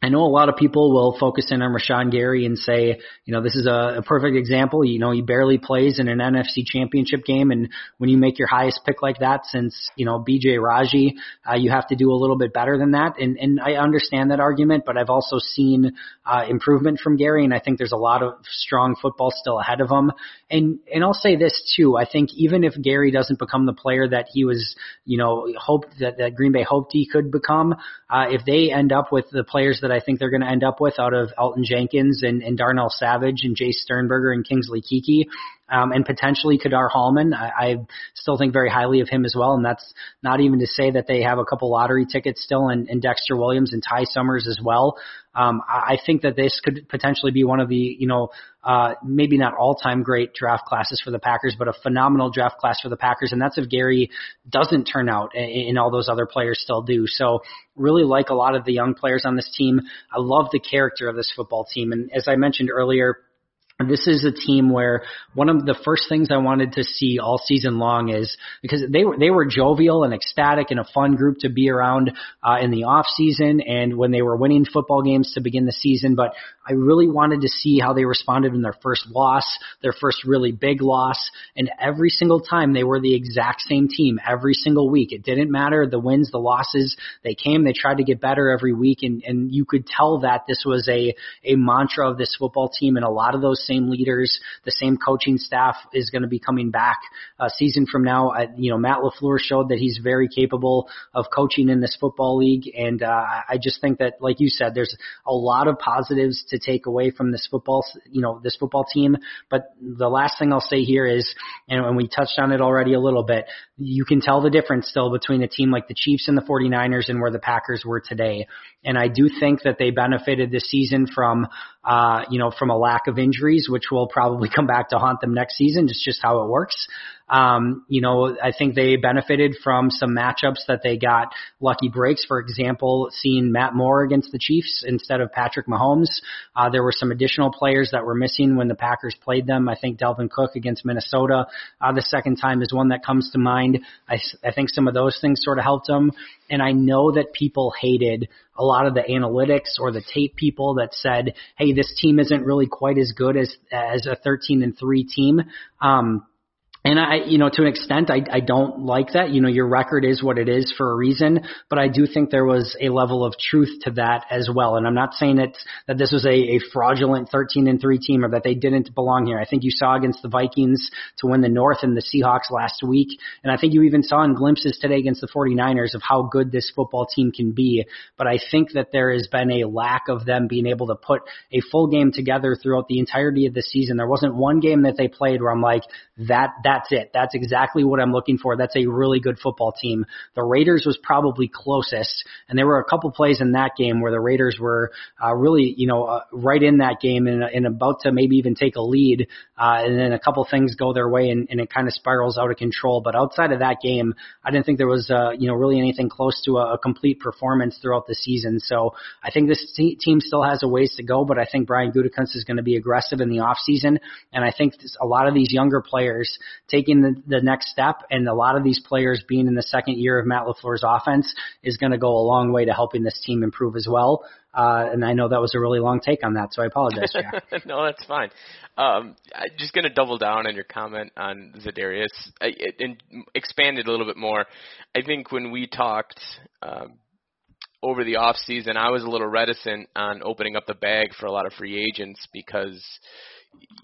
[0.00, 3.34] I know a lot of people will focus in on Rashan Gary and say, you
[3.34, 4.84] know, this is a, a perfect example.
[4.84, 7.50] You know, he barely plays in an NFC championship game.
[7.50, 11.16] And when you make your highest pick like that since, you know, BJ Raji,
[11.50, 13.18] uh, you have to do a little bit better than that.
[13.18, 15.90] And, and I understand that argument, but I've also seen,
[16.24, 17.44] uh, improvement from Gary.
[17.44, 20.12] And I think there's a lot of strong football still ahead of him.
[20.48, 21.96] And, and I'll say this too.
[21.96, 25.98] I think even if Gary doesn't become the player that he was, you know, hoped
[25.98, 27.74] that, that Green Bay hoped he could become,
[28.08, 30.50] uh, if they end up with the players that that I think they're going to
[30.50, 34.46] end up with out of Elgton Jenkins and, and Darnell Savage and Jay Sternberger and
[34.46, 35.26] Kingsley Keke
[35.70, 37.34] um, and potentially Ka'dar Hollman.
[37.34, 37.76] I, I
[38.14, 39.92] still think very highly of him as well, and that's
[40.22, 43.36] not even to say that they have a couple lottery tickets still in, in Dexter
[43.36, 44.96] Williams and Ty Summers as well.
[45.34, 48.30] Um, I think that this could potentially be one of the, you know,
[48.64, 52.80] uh, maybe not all-time great draft classes for the Packers, but a phenomenal draft class
[52.80, 54.10] for the Packers, and that's if Gary
[54.48, 57.04] doesn't turn out and, and all those other players still do.
[57.06, 57.42] So
[57.76, 59.80] really like a lot of the young players on this team.
[60.12, 63.18] I love the character of this football team, and as I mentioned earlier,
[63.86, 65.04] this is a team where
[65.34, 69.04] one of the first things I wanted to see all season long is because they
[69.04, 72.10] were they were jovial and ecstatic and a fun group to be around
[72.42, 75.70] uh, in the off season and when they were winning football games to begin the
[75.72, 76.16] season.
[76.16, 76.34] But
[76.68, 79.44] I really wanted to see how they responded in their first loss,
[79.82, 84.18] their first really big loss, and every single time they were the exact same team
[84.26, 85.12] every single week.
[85.12, 86.96] It didn't matter the wins, the losses.
[87.24, 90.42] They came, they tried to get better every week, and and you could tell that
[90.46, 91.14] this was a
[91.44, 94.96] a mantra of this football team, and a lot of those same leaders, the same
[94.96, 96.98] coaching staff is going to be coming back
[97.40, 98.30] a season from now.
[98.30, 102.36] I, you know, Matt LaFleur showed that he's very capable of coaching in this football
[102.36, 102.68] league.
[102.76, 104.96] And, uh, I just think that, like you said, there's
[105.26, 109.16] a lot of positives to take away from this football, you know, this football team.
[109.50, 111.34] But the last thing I'll say here is,
[111.68, 113.46] and, we touched on it already a little bit,
[113.76, 117.08] you can tell the difference still between a team like the Chiefs and the 49ers
[117.08, 118.46] and where the Packers were today.
[118.84, 121.46] And I do think that they benefited this season from,
[121.84, 125.20] uh, you know, from a lack of injuries, which will probably come back to haunt
[125.20, 125.86] them next season.
[125.88, 126.86] It's just how it works.
[127.30, 132.24] Um, you know, I think they benefited from some matchups that they got lucky breaks.
[132.24, 136.08] For example, seeing Matt Moore against the Chiefs instead of Patrick Mahomes.
[136.56, 139.68] Uh, there were some additional players that were missing when the Packers played them.
[139.68, 141.46] I think Dalvin Cook against Minnesota,
[141.80, 143.80] uh, the second time is one that comes to mind.
[144.08, 146.12] I, I think some of those things sort of helped them.
[146.50, 150.74] And I know that people hated a lot of the analytics or the tape people
[150.74, 154.76] that said, "Hey, this team isn't really quite as good as as a 13 and
[154.76, 155.42] 3 team."
[155.80, 156.26] Um,
[156.88, 159.28] And I, you know, to an extent, I, I don't like that.
[159.28, 162.30] You know, your record is what it is for a reason, but I do think
[162.30, 164.76] there was a level of truth to that as well.
[164.76, 165.52] And I'm not saying that,
[165.86, 169.26] that this was a, a fraudulent 13 and 3 team or that they didn't belong
[169.26, 169.38] here.
[169.38, 172.82] I think you saw against the Vikings to win the North and the Seahawks last
[172.82, 173.08] week.
[173.44, 176.50] And I think you even saw in glimpses today against the 49ers of how good
[176.50, 177.84] this football team can be.
[178.16, 181.20] But I think that there has been a lack of them being able to put
[181.52, 183.98] a full game together throughout the entirety of the season.
[183.98, 185.82] There wasn't one game that they played where I'm like,
[186.16, 187.10] that, that that's it.
[187.12, 188.56] That's exactly what I'm looking for.
[188.56, 190.06] That's a really good football team.
[190.34, 194.12] The Raiders was probably closest, and there were a couple plays in that game where
[194.12, 198.00] the Raiders were uh, really, you know, uh, right in that game and, and about
[198.02, 201.30] to maybe even take a lead, uh, and then a couple things go their way
[201.30, 203.00] and, and it kind of spirals out of control.
[203.00, 204.14] But outside of that game,
[204.44, 207.20] I didn't think there was, uh, you know, really anything close to a, a complete
[207.20, 208.60] performance throughout the season.
[208.60, 211.66] So I think this te- team still has a ways to go, but I think
[211.66, 213.98] Brian Gutekunst is going to be aggressive in the off season,
[214.32, 216.38] and I think a lot of these younger players
[216.70, 218.02] taking the, the next step.
[218.10, 221.34] And a lot of these players being in the second year of Matt LaFleur's offense
[221.62, 224.24] is going to go a long way to helping this team improve as well.
[224.54, 227.14] Uh, and I know that was a really long take on that, so I apologize.
[227.66, 228.30] no, that's fine.
[228.76, 232.08] Um, I'm just going to double down on your comment on Za'Darius
[232.40, 233.00] and
[233.34, 234.46] expand it a little bit more.
[234.96, 236.20] I think when we talked
[236.62, 236.94] um,
[237.82, 241.26] over the off season, I was a little reticent on opening up the bag for
[241.26, 242.82] a lot of free agents because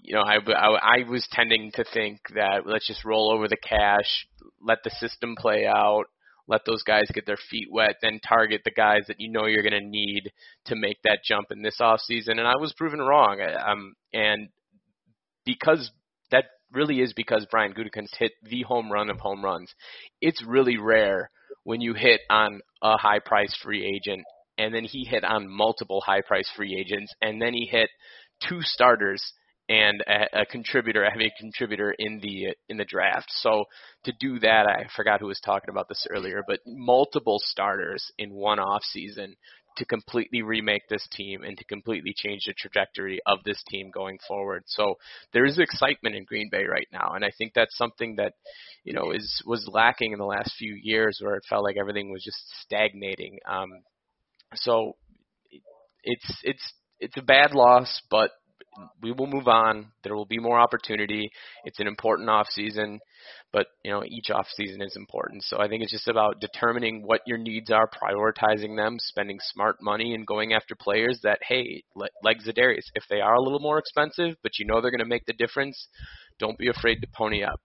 [0.01, 3.57] you know, I, I, I was tending to think that let's just roll over the
[3.57, 4.27] cash,
[4.61, 6.05] let the system play out,
[6.47, 9.63] let those guys get their feet wet, then target the guys that you know you're
[9.63, 10.31] going to need
[10.65, 12.37] to make that jump in this off season.
[12.37, 13.41] And I was proven wrong.
[13.41, 14.49] Um, and
[15.43, 15.91] because
[16.31, 19.73] that really is because Brian Gutekunst hit the home run of home runs.
[20.21, 21.31] It's really rare
[21.63, 24.23] when you hit on a high price free agent
[24.57, 27.89] and then he hit on multiple high price free agents and then he hit
[28.47, 29.33] two starters
[29.67, 33.27] and a, a contributor, a heavy contributor in the in the draft.
[33.29, 33.65] So
[34.03, 38.33] to do that, I forgot who was talking about this earlier, but multiple starters in
[38.33, 39.35] one off season
[39.77, 44.17] to completely remake this team and to completely change the trajectory of this team going
[44.25, 44.63] forward.
[44.67, 44.95] So
[45.33, 48.33] there is excitement in Green Bay right now, and I think that's something that
[48.83, 52.11] you know is was lacking in the last few years, where it felt like everything
[52.11, 53.39] was just stagnating.
[53.49, 53.69] Um,
[54.53, 54.93] so
[56.03, 58.31] it's it's it's a bad loss, but
[58.77, 59.91] Um, we will move on.
[60.03, 61.29] There will be more opportunity.
[61.63, 62.99] It's an important off season,
[63.53, 65.43] but you know each off season is important.
[65.43, 69.77] So I think it's just about determining what your needs are, prioritizing them, spending smart
[69.81, 73.77] money, and going after players that hey, like Za'Darius, if they are a little more
[73.77, 75.87] expensive, but you know they're going to make the difference,
[76.39, 77.59] don't be afraid to pony up.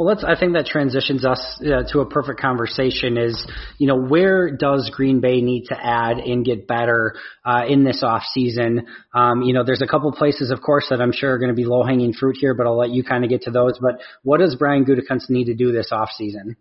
[0.00, 0.24] Well, let's.
[0.24, 3.18] I think that transitions us uh, to a perfect conversation.
[3.18, 3.46] Is
[3.76, 8.02] you know where does Green Bay need to add and get better uh, in this
[8.02, 8.86] off season?
[9.12, 11.54] Um, you know, there's a couple places, of course, that I'm sure are going to
[11.54, 13.78] be low hanging fruit here, but I'll let you kind of get to those.
[13.78, 16.56] But what does Brian Gutekunst need to do this off season?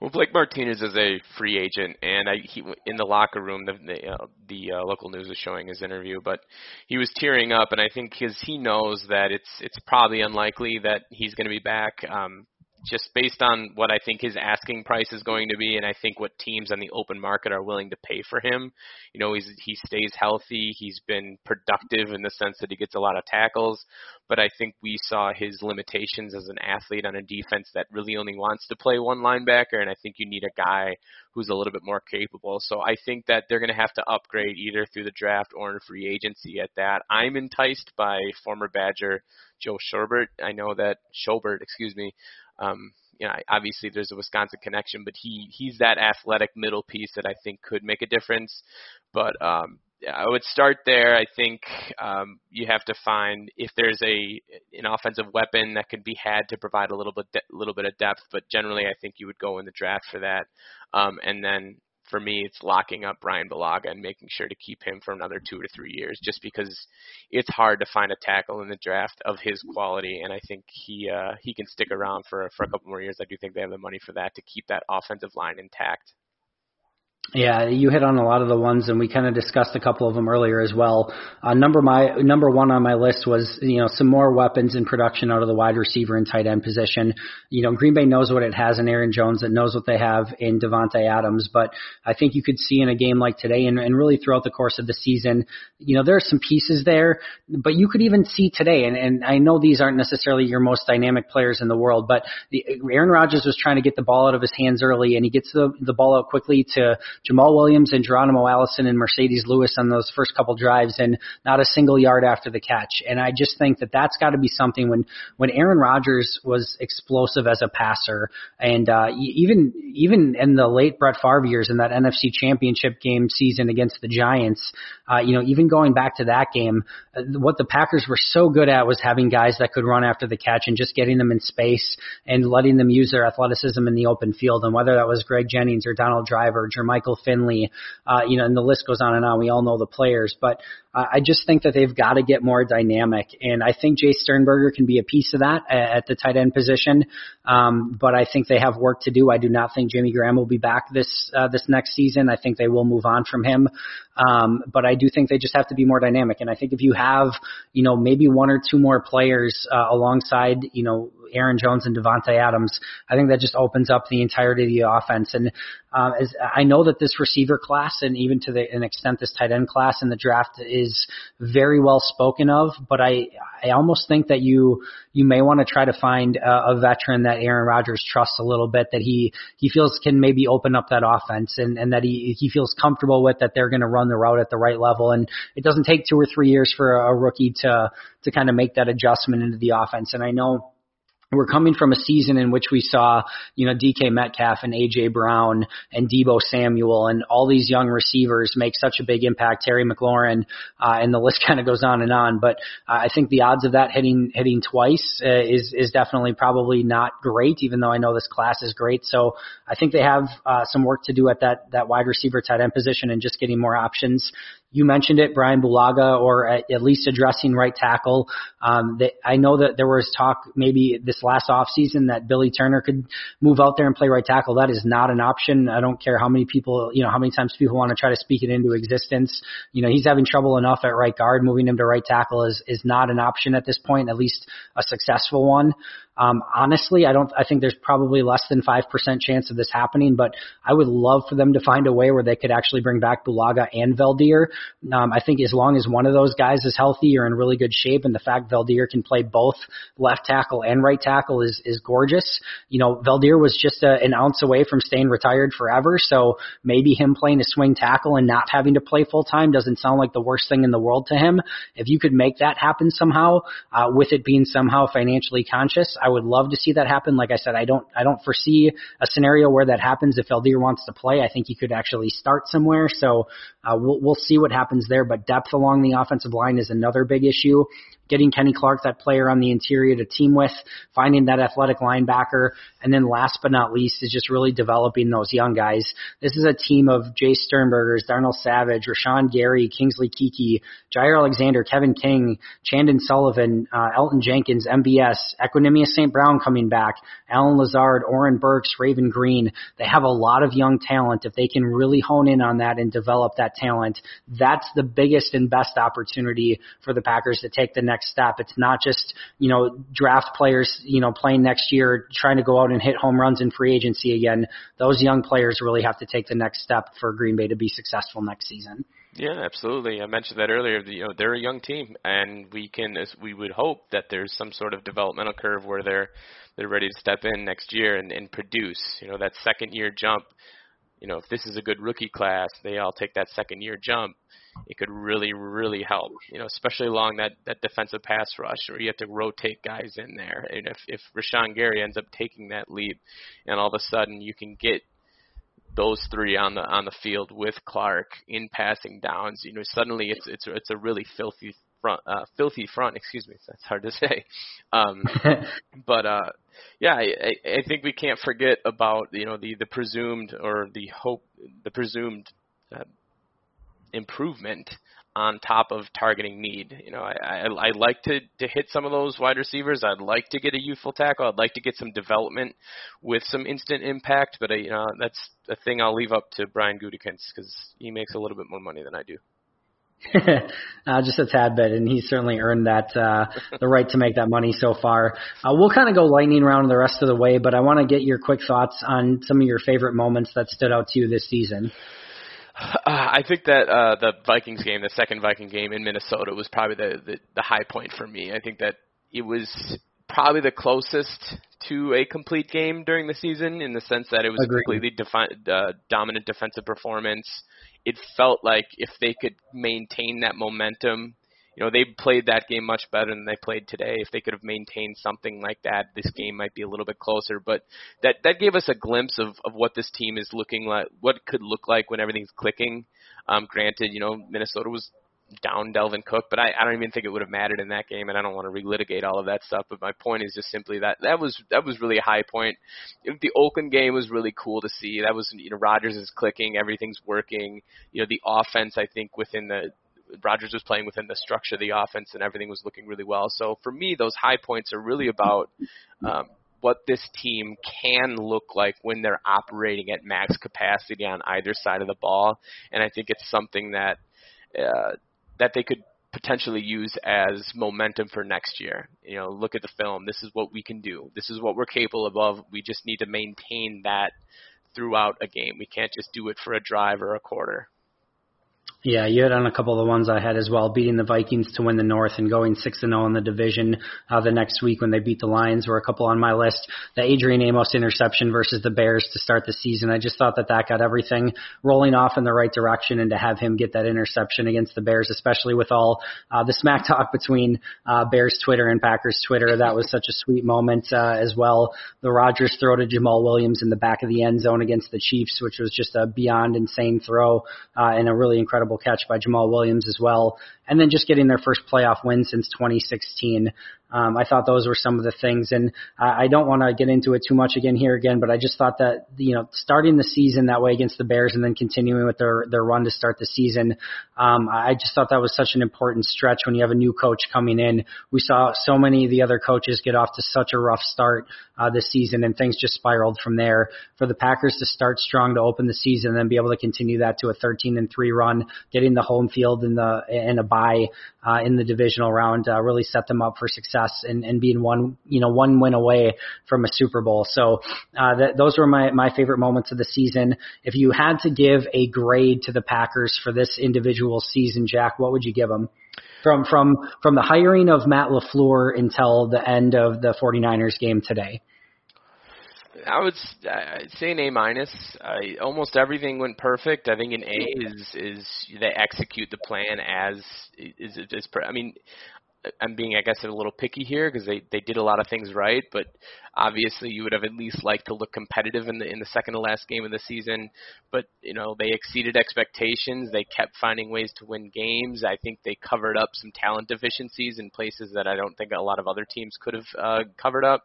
[0.00, 3.74] Well, Blake Martinez is a free agent, and I, he, in the locker room, the
[3.74, 6.40] the, uh, the uh, local news was showing his interview, but
[6.88, 10.80] he was tearing up, and I think because he knows that it's it's probably unlikely
[10.82, 12.04] that he's going to be back.
[12.10, 12.44] Um,
[12.84, 15.94] just based on what I think his asking price is going to be, and I
[16.00, 18.72] think what teams on the open market are willing to pay for him.
[19.12, 20.74] You know, he's he stays healthy.
[20.76, 23.84] He's been productive in the sense that he gets a lot of tackles,
[24.28, 28.16] but I think we saw his limitations as an athlete on a defense that really
[28.16, 30.96] only wants to play one linebacker, and I think you need a guy
[31.32, 32.58] who's a little bit more capable.
[32.60, 35.72] So I think that they're going to have to upgrade either through the draft or
[35.72, 37.02] in free agency at that.
[37.10, 39.22] I'm enticed by former Badger
[39.60, 40.28] Joe Schobert.
[40.42, 42.14] I know that Schobert, excuse me,
[42.58, 47.12] um, you know, obviously there's a Wisconsin connection, but he he's that athletic middle piece
[47.16, 48.62] that I think could make a difference.
[49.12, 49.78] But um,
[50.12, 51.16] I would start there.
[51.16, 51.62] I think
[51.98, 54.40] um, you have to find if there's a
[54.72, 57.86] an offensive weapon that can be had to provide a little bit de- little bit
[57.86, 58.22] of depth.
[58.30, 60.46] But generally, I think you would go in the draft for that.
[60.92, 61.76] Um, and then
[62.10, 65.40] for me, it's locking up Brian Bulaga and making sure to keep him for another
[65.40, 66.86] two to three years, just because
[67.30, 70.64] it's hard to find a tackle in the draft of his quality, and I think
[70.68, 73.18] he uh, he can stick around for for a couple more years.
[73.20, 76.12] I do think they have the money for that to keep that offensive line intact.
[77.34, 79.80] Yeah, you hit on a lot of the ones, and we kind of discussed a
[79.80, 81.12] couple of them earlier as well.
[81.42, 84.84] Uh, number my number one on my list was you know some more weapons in
[84.84, 87.14] production out of the wide receiver and tight end position.
[87.50, 89.98] You know, Green Bay knows what it has in Aaron Jones, it knows what they
[89.98, 91.70] have in Davante Adams, but
[92.04, 94.50] I think you could see in a game like today, and, and really throughout the
[94.50, 95.46] course of the season,
[95.78, 97.18] you know, there are some pieces there,
[97.48, 100.86] but you could even see today, and, and I know these aren't necessarily your most
[100.86, 104.28] dynamic players in the world, but the, Aaron Rodgers was trying to get the ball
[104.28, 107.54] out of his hands early, and he gets the the ball out quickly to Jamaal
[107.54, 111.64] Williams and Geronimo Allison and Marcedes Lewis on those first couple drives and not a
[111.64, 113.02] single yard after the catch.
[113.08, 115.06] And I just think that that's got to be something when
[115.36, 120.98] when Aaron Rodgers was explosive as a passer, and uh, even even in the late
[120.98, 124.72] Brett Favre years in that NFC Championship game season against the Giants,
[125.10, 126.84] uh, you know, even going back to that game,
[127.32, 130.36] what the Packers were so good at was having guys that could run after the
[130.36, 131.96] catch and just getting them in space
[132.26, 134.64] and letting them use their athleticism in the open field.
[134.64, 137.70] And whether that was Greg Jennings or Donald Driver, or Jermichael Finley,
[138.06, 139.38] uh, you know, and the list goes on and on.
[139.38, 140.60] We all know the players, but
[140.96, 144.70] I just think that they've got to get more dynamic, and I think Jay Sternberger
[144.70, 147.04] can be a piece of that at the tight end position.
[147.44, 149.30] Um, but I think they have work to do.
[149.30, 152.30] I do not think Jimmy Graham will be back this uh, this next season.
[152.30, 153.68] I think they will move on from him.
[154.16, 156.38] Um, but I do think they just have to be more dynamic.
[156.40, 157.32] And I think if you have,
[157.72, 161.96] you know, maybe one or two more players uh, alongside, you know, Aaron Jones and
[161.96, 165.34] Davante Adams, I think that just opens up the entirety of the offense.
[165.34, 165.52] And
[165.92, 169.32] um, as I know that this receiver class and even to the, an extent this
[169.32, 171.06] tight end class in the draft is
[171.40, 173.28] very well spoken of, but I
[173.64, 177.22] I almost think that you you may want to try to find a, a veteran
[177.22, 180.88] that Aaron Rodgers trusts a little bit that he he feels can maybe open up
[180.90, 184.08] that offense and and that he he feels comfortable with that they're going to run
[184.08, 185.12] the route at the right level.
[185.12, 187.90] And it doesn't take two or three years for a, a rookie to
[188.24, 190.12] to kind of make that adjustment into the offense.
[190.12, 190.72] And I know
[191.32, 193.22] we're coming from a season in which we saw,
[193.56, 198.54] you know, DK Metcalf and AJ Brown and Deebo Samuel and all these young receivers
[198.56, 199.64] make such a big impact.
[199.64, 200.44] Terry McLaurin,
[200.80, 202.38] uh, and the list kind of goes on and on.
[202.38, 202.58] But
[202.88, 206.84] uh, I think the odds of that hitting hitting twice uh, is is definitely probably
[206.84, 207.58] not great.
[207.60, 210.84] Even though I know this class is great, so I think they have uh, some
[210.84, 213.74] work to do at that that wide receiver tight end position and just getting more
[213.74, 214.32] options
[214.70, 218.28] you mentioned it, Brian Bulaga, or at, at least addressing right tackle.
[218.60, 222.80] Um, they, I know that there was talk maybe this last offseason that Billy Turner
[222.80, 223.06] could
[223.40, 224.56] move out there and play right tackle.
[224.56, 225.68] That is not an option.
[225.68, 228.10] I don't care how many people, you know, how many times people want to try
[228.10, 229.40] to speak it into existence.
[229.72, 231.42] You know, he's having trouble enough at right guard.
[231.42, 234.46] Moving him to right tackle is, is not an option at this point, at least
[234.76, 235.72] a successful one.
[236.18, 237.30] Um, honestly, I don't.
[237.36, 240.86] I think there's probably less than five percent chance of this happening, but I would
[240.86, 243.96] love for them to find a way where they could actually bring back Bulaga and
[243.96, 244.46] Veldheer.
[244.92, 247.56] Um, I think as long as one of those guys is healthy or in really
[247.56, 249.56] good shape, and the fact Veldheer can play both
[249.98, 252.40] left tackle and right tackle is is gorgeous.
[252.68, 256.94] You know, Veldheer was just a, an ounce away from staying retired forever, so maybe
[256.94, 260.12] him playing a swing tackle and not having to play full time doesn't sound like
[260.12, 261.40] the worst thing in the world to him.
[261.74, 263.40] If you could make that happen somehow,
[263.72, 267.16] uh, with it being somehow financially conscious, I would love to see that happen.
[267.16, 270.18] Like I said, I don't I don't foresee a scenario where that happens.
[270.18, 272.86] If Veldheer wants to play, I think he could actually start somewhere.
[272.88, 273.26] So
[273.64, 275.04] uh, we'll we'll see what happens there.
[275.04, 277.64] But depth along the offensive line is another big issue
[278.08, 280.52] getting Kenny Clark, that player on the interior to team with,
[280.94, 282.50] finding that athletic linebacker,
[282.82, 285.94] and then last but not least is just really developing those young guys.
[286.20, 290.60] This is a team of Jay Sternbergers, Darnell Savage, Rashan Gary, Kingsley Keke,
[290.94, 296.12] Jaire Alexander, Kevin King, Chandon Sullivan, uh, Elgton Jenkins, MBS, Equanimeous St.
[296.12, 296.96] Brown coming back,
[297.28, 299.52] Allen Lazard, Oren Burks, Raven Greene.
[299.78, 301.24] They have a lot of young talent.
[301.24, 304.00] If they can really hone in on that and develop that talent,
[304.38, 308.36] that's the biggest and best opportunity for the Packers to take the next step.
[308.38, 312.60] It's not just, you know, draft players, you know, playing next year, trying to go
[312.60, 314.46] out and hit home runs in free agency again.
[314.78, 317.68] Those young players really have to take the next step for Green Bay to be
[317.68, 318.84] successful next season.
[319.16, 320.02] Yeah, absolutely.
[320.02, 320.80] I mentioned that earlier.
[320.80, 324.32] You know, they're a young team, and we can, as we would hope, that there's
[324.36, 326.10] some sort of developmental curve where they're
[326.56, 328.80] they're ready to step in next year and, and produce.
[329.00, 330.24] You know, that second year jump.
[331.00, 333.78] You know, if this is a good rookie class, they all take that second year
[333.82, 334.16] jump
[334.66, 336.12] it could really, really help.
[336.32, 339.94] You know, especially along that that defensive pass rush, where you have to rotate guys
[339.96, 340.46] in there.
[340.50, 343.00] And if if Rashan Gary ends up taking that leap,
[343.46, 344.82] and all of a sudden you can get
[345.76, 350.10] those three on the on the field with Clark in passing downs, you know, suddenly
[350.10, 352.96] it's it's it's a really filthy front, uh, filthy front.
[352.96, 354.24] Excuse me, that's hard to say.
[354.72, 355.04] Um,
[355.86, 356.30] but uh,
[356.80, 360.90] yeah, I, I think we can't forget about you know the the presumed or the
[360.94, 361.24] hope
[361.64, 362.26] the presumed
[362.74, 362.84] uh,
[363.92, 364.68] improvement
[365.16, 366.82] on top of targeting need.
[366.84, 369.82] You know, I, I, I like to, to hit some of those wide receivers.
[369.82, 371.26] I'd like to get a youthful tackle.
[371.26, 372.54] I'd like to get some development
[373.00, 376.46] with some instant impact, but I, you know, that's a thing I'll leave up to
[376.46, 379.16] Brian Gutekunst because he makes a little bit more money than I do.
[380.86, 383.24] uh, just a tad bit, and he's certainly earned that uh,
[383.60, 385.14] the right to make that money so far.
[385.42, 387.80] Uh, we'll kind of go lightning round the rest of the way, but I want
[387.80, 391.00] to get your quick thoughts on some of your favorite moments that stood out to
[391.00, 391.72] you this season.
[392.86, 396.48] Uh, I think that uh, the Vikings game, the second Viking game in Minnesota, was
[396.50, 398.32] probably the, the the high point for me.
[398.32, 398.76] I think that
[399.12, 399.78] it was
[400.08, 401.36] probably the closest
[401.68, 404.60] to a complete game during the season in the sense that it was Agreed.
[404.60, 407.28] a completely defi- uh, dominant defensive performance.
[407.84, 411.14] It felt like if they could maintain that momentum,
[411.56, 413.96] you know, they played that game much better than they played today.
[413.98, 416.98] If they could have maintained something like that, this game might be a little bit
[416.98, 417.40] closer.
[417.40, 417.62] But
[418.02, 421.16] that that gave us a glimpse of of what this team is looking like, what
[421.16, 422.84] it could look like when everything's clicking.
[423.26, 424.90] Um, granted, you know, Minnesota was
[425.42, 427.88] down Dalvin Cook, but I, I don't even think it would have mattered in that
[427.88, 429.66] game, and I don't want to relitigate all of that stuff.
[429.68, 432.58] But my point is just simply that that was that was really a high point.
[433.04, 435.00] The Oakland game was really cool to see.
[435.00, 437.62] That was you know Rodgers is clicking, everything's working.
[437.92, 439.72] You know the offense, I think within the
[440.22, 443.28] Rodgers was playing within the structure of the offense, and everything was looking really well.
[443.28, 445.50] So for me, those high points are really about
[446.04, 446.28] um,
[446.60, 451.80] what this team can look like when they're operating at max capacity on either side
[451.80, 452.40] of the ball,
[452.72, 453.98] and I think it's something that
[454.58, 454.92] uh,
[455.38, 455.82] that they could
[456.12, 458.88] potentially use as momentum for next year.
[459.02, 460.06] You know, look at the film.
[460.06, 461.10] This is what we can do.
[461.14, 462.44] This is what we're capable of.
[462.50, 464.12] We just need to maintain that
[464.74, 465.56] throughout a game.
[465.58, 467.68] We can't just do it for a drive or a quarter.
[468.84, 470.68] Yeah, you hit on a couple of the ones I had as well.
[470.68, 473.78] Beating the Vikings to win the North and going six and zero in the division
[474.08, 476.70] uh, the next week when they beat the Lions were a couple on my list.
[476.94, 479.90] The Adrian Amos interception versus the Bears to start the season.
[479.90, 481.32] I just thought that that got everything
[481.64, 484.82] rolling off in the right direction, and to have him get that interception against the
[484.82, 486.00] Bears, especially with all
[486.30, 490.12] uh, the smack talk between uh, Bears Twitter and Packers Twitter, that was such a
[490.12, 491.74] sweet moment uh, as well.
[492.02, 495.00] The Rodgers throw to Jamaal Williams in the back of the end zone against the
[495.00, 497.38] Chiefs, which was just a beyond insane throw
[497.76, 500.38] uh, and a really incredible catch by Jamaal Williams as well.
[500.68, 503.52] And then just getting their first playoff win since 2016.
[503.96, 506.74] Um, I thought those were some of the things, and I, I don't want to
[506.74, 509.48] get into it too much again here again, but I just thought that you know
[509.52, 512.84] starting the season that way against the Bears and then continuing with their their run
[512.84, 513.78] to start the season,
[514.18, 516.92] um, I just thought that was such an important stretch when you have a new
[516.92, 517.86] coach coming in.
[518.10, 521.26] We saw so many of the other coaches get off to such a rough start
[521.56, 523.70] uh, this season, and things just spiraled from there.
[523.96, 526.58] For the Packers to start strong to open the season, and then be able to
[526.58, 530.38] continue that to a 13 and three run, getting the home field in the in
[530.38, 530.88] a bye
[531.26, 534.62] uh, in the divisional round, uh, really set them up for success and, and being
[534.62, 536.14] one, you know, one win away
[536.48, 537.26] from a Super Bowl.
[537.28, 537.60] So,
[537.96, 540.36] uh, that, those were my, my favorite moments of the season.
[540.64, 544.98] If you had to give a grade to the Packers for this individual season, Jack,
[544.98, 545.68] what would you give them?
[546.22, 551.00] From, from, from the hiring of Matt LaFleur until the end of the 49ers game
[551.00, 551.40] today.
[552.84, 553.14] I would
[553.48, 554.70] I'd say an A minus.
[555.00, 556.88] I, almost everything went perfect.
[556.88, 560.16] I think an A is is they execute the plan as
[560.56, 561.28] is is.
[561.46, 561.74] I mean,
[562.60, 565.06] I'm being, I guess, a little picky here because they they did a lot of
[565.08, 565.86] things right, but
[566.36, 569.34] obviously you would have at least liked to look competitive in the in the second
[569.34, 570.50] to last game of the season.
[570.92, 573.10] But you know they exceeded expectations.
[573.10, 575.02] They kept finding ways to win games.
[575.04, 578.62] I think they covered up some talent deficiencies in places that I don't think a
[578.62, 580.62] lot of other teams could have uh, covered up.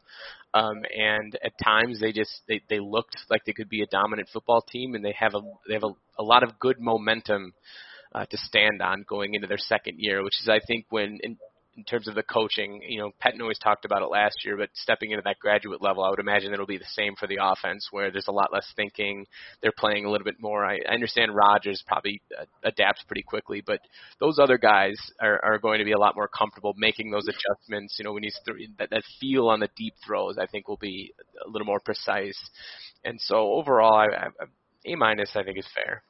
[0.54, 4.30] Um, and at times they just they they looked like they could be a dominant
[4.32, 7.54] football team, and they have a they have a, a lot of good momentum.
[8.14, 11.38] Uh, to stand on going into their second year, which is I think when in,
[11.78, 12.82] in terms of the coaching.
[12.88, 16.04] You know, Pettine always talked about it last year, but stepping into that graduate level,
[16.04, 18.68] I would imagine it'll be the same for the offense, where there's a lot less
[18.76, 19.26] thinking.
[19.62, 20.66] They're playing a little bit more.
[20.66, 23.80] I, I understand Rodgers probably uh, adapts pretty quickly, but
[24.20, 27.96] those other guys are, are going to be a lot more comfortable making those adjustments.
[27.98, 30.78] You know, when he's th- that, that feel on the deep throws, I think will
[30.78, 31.14] be
[31.46, 32.38] a little more precise.
[33.06, 34.46] And so overall, I, I,
[34.86, 36.04] A minus I think is fair.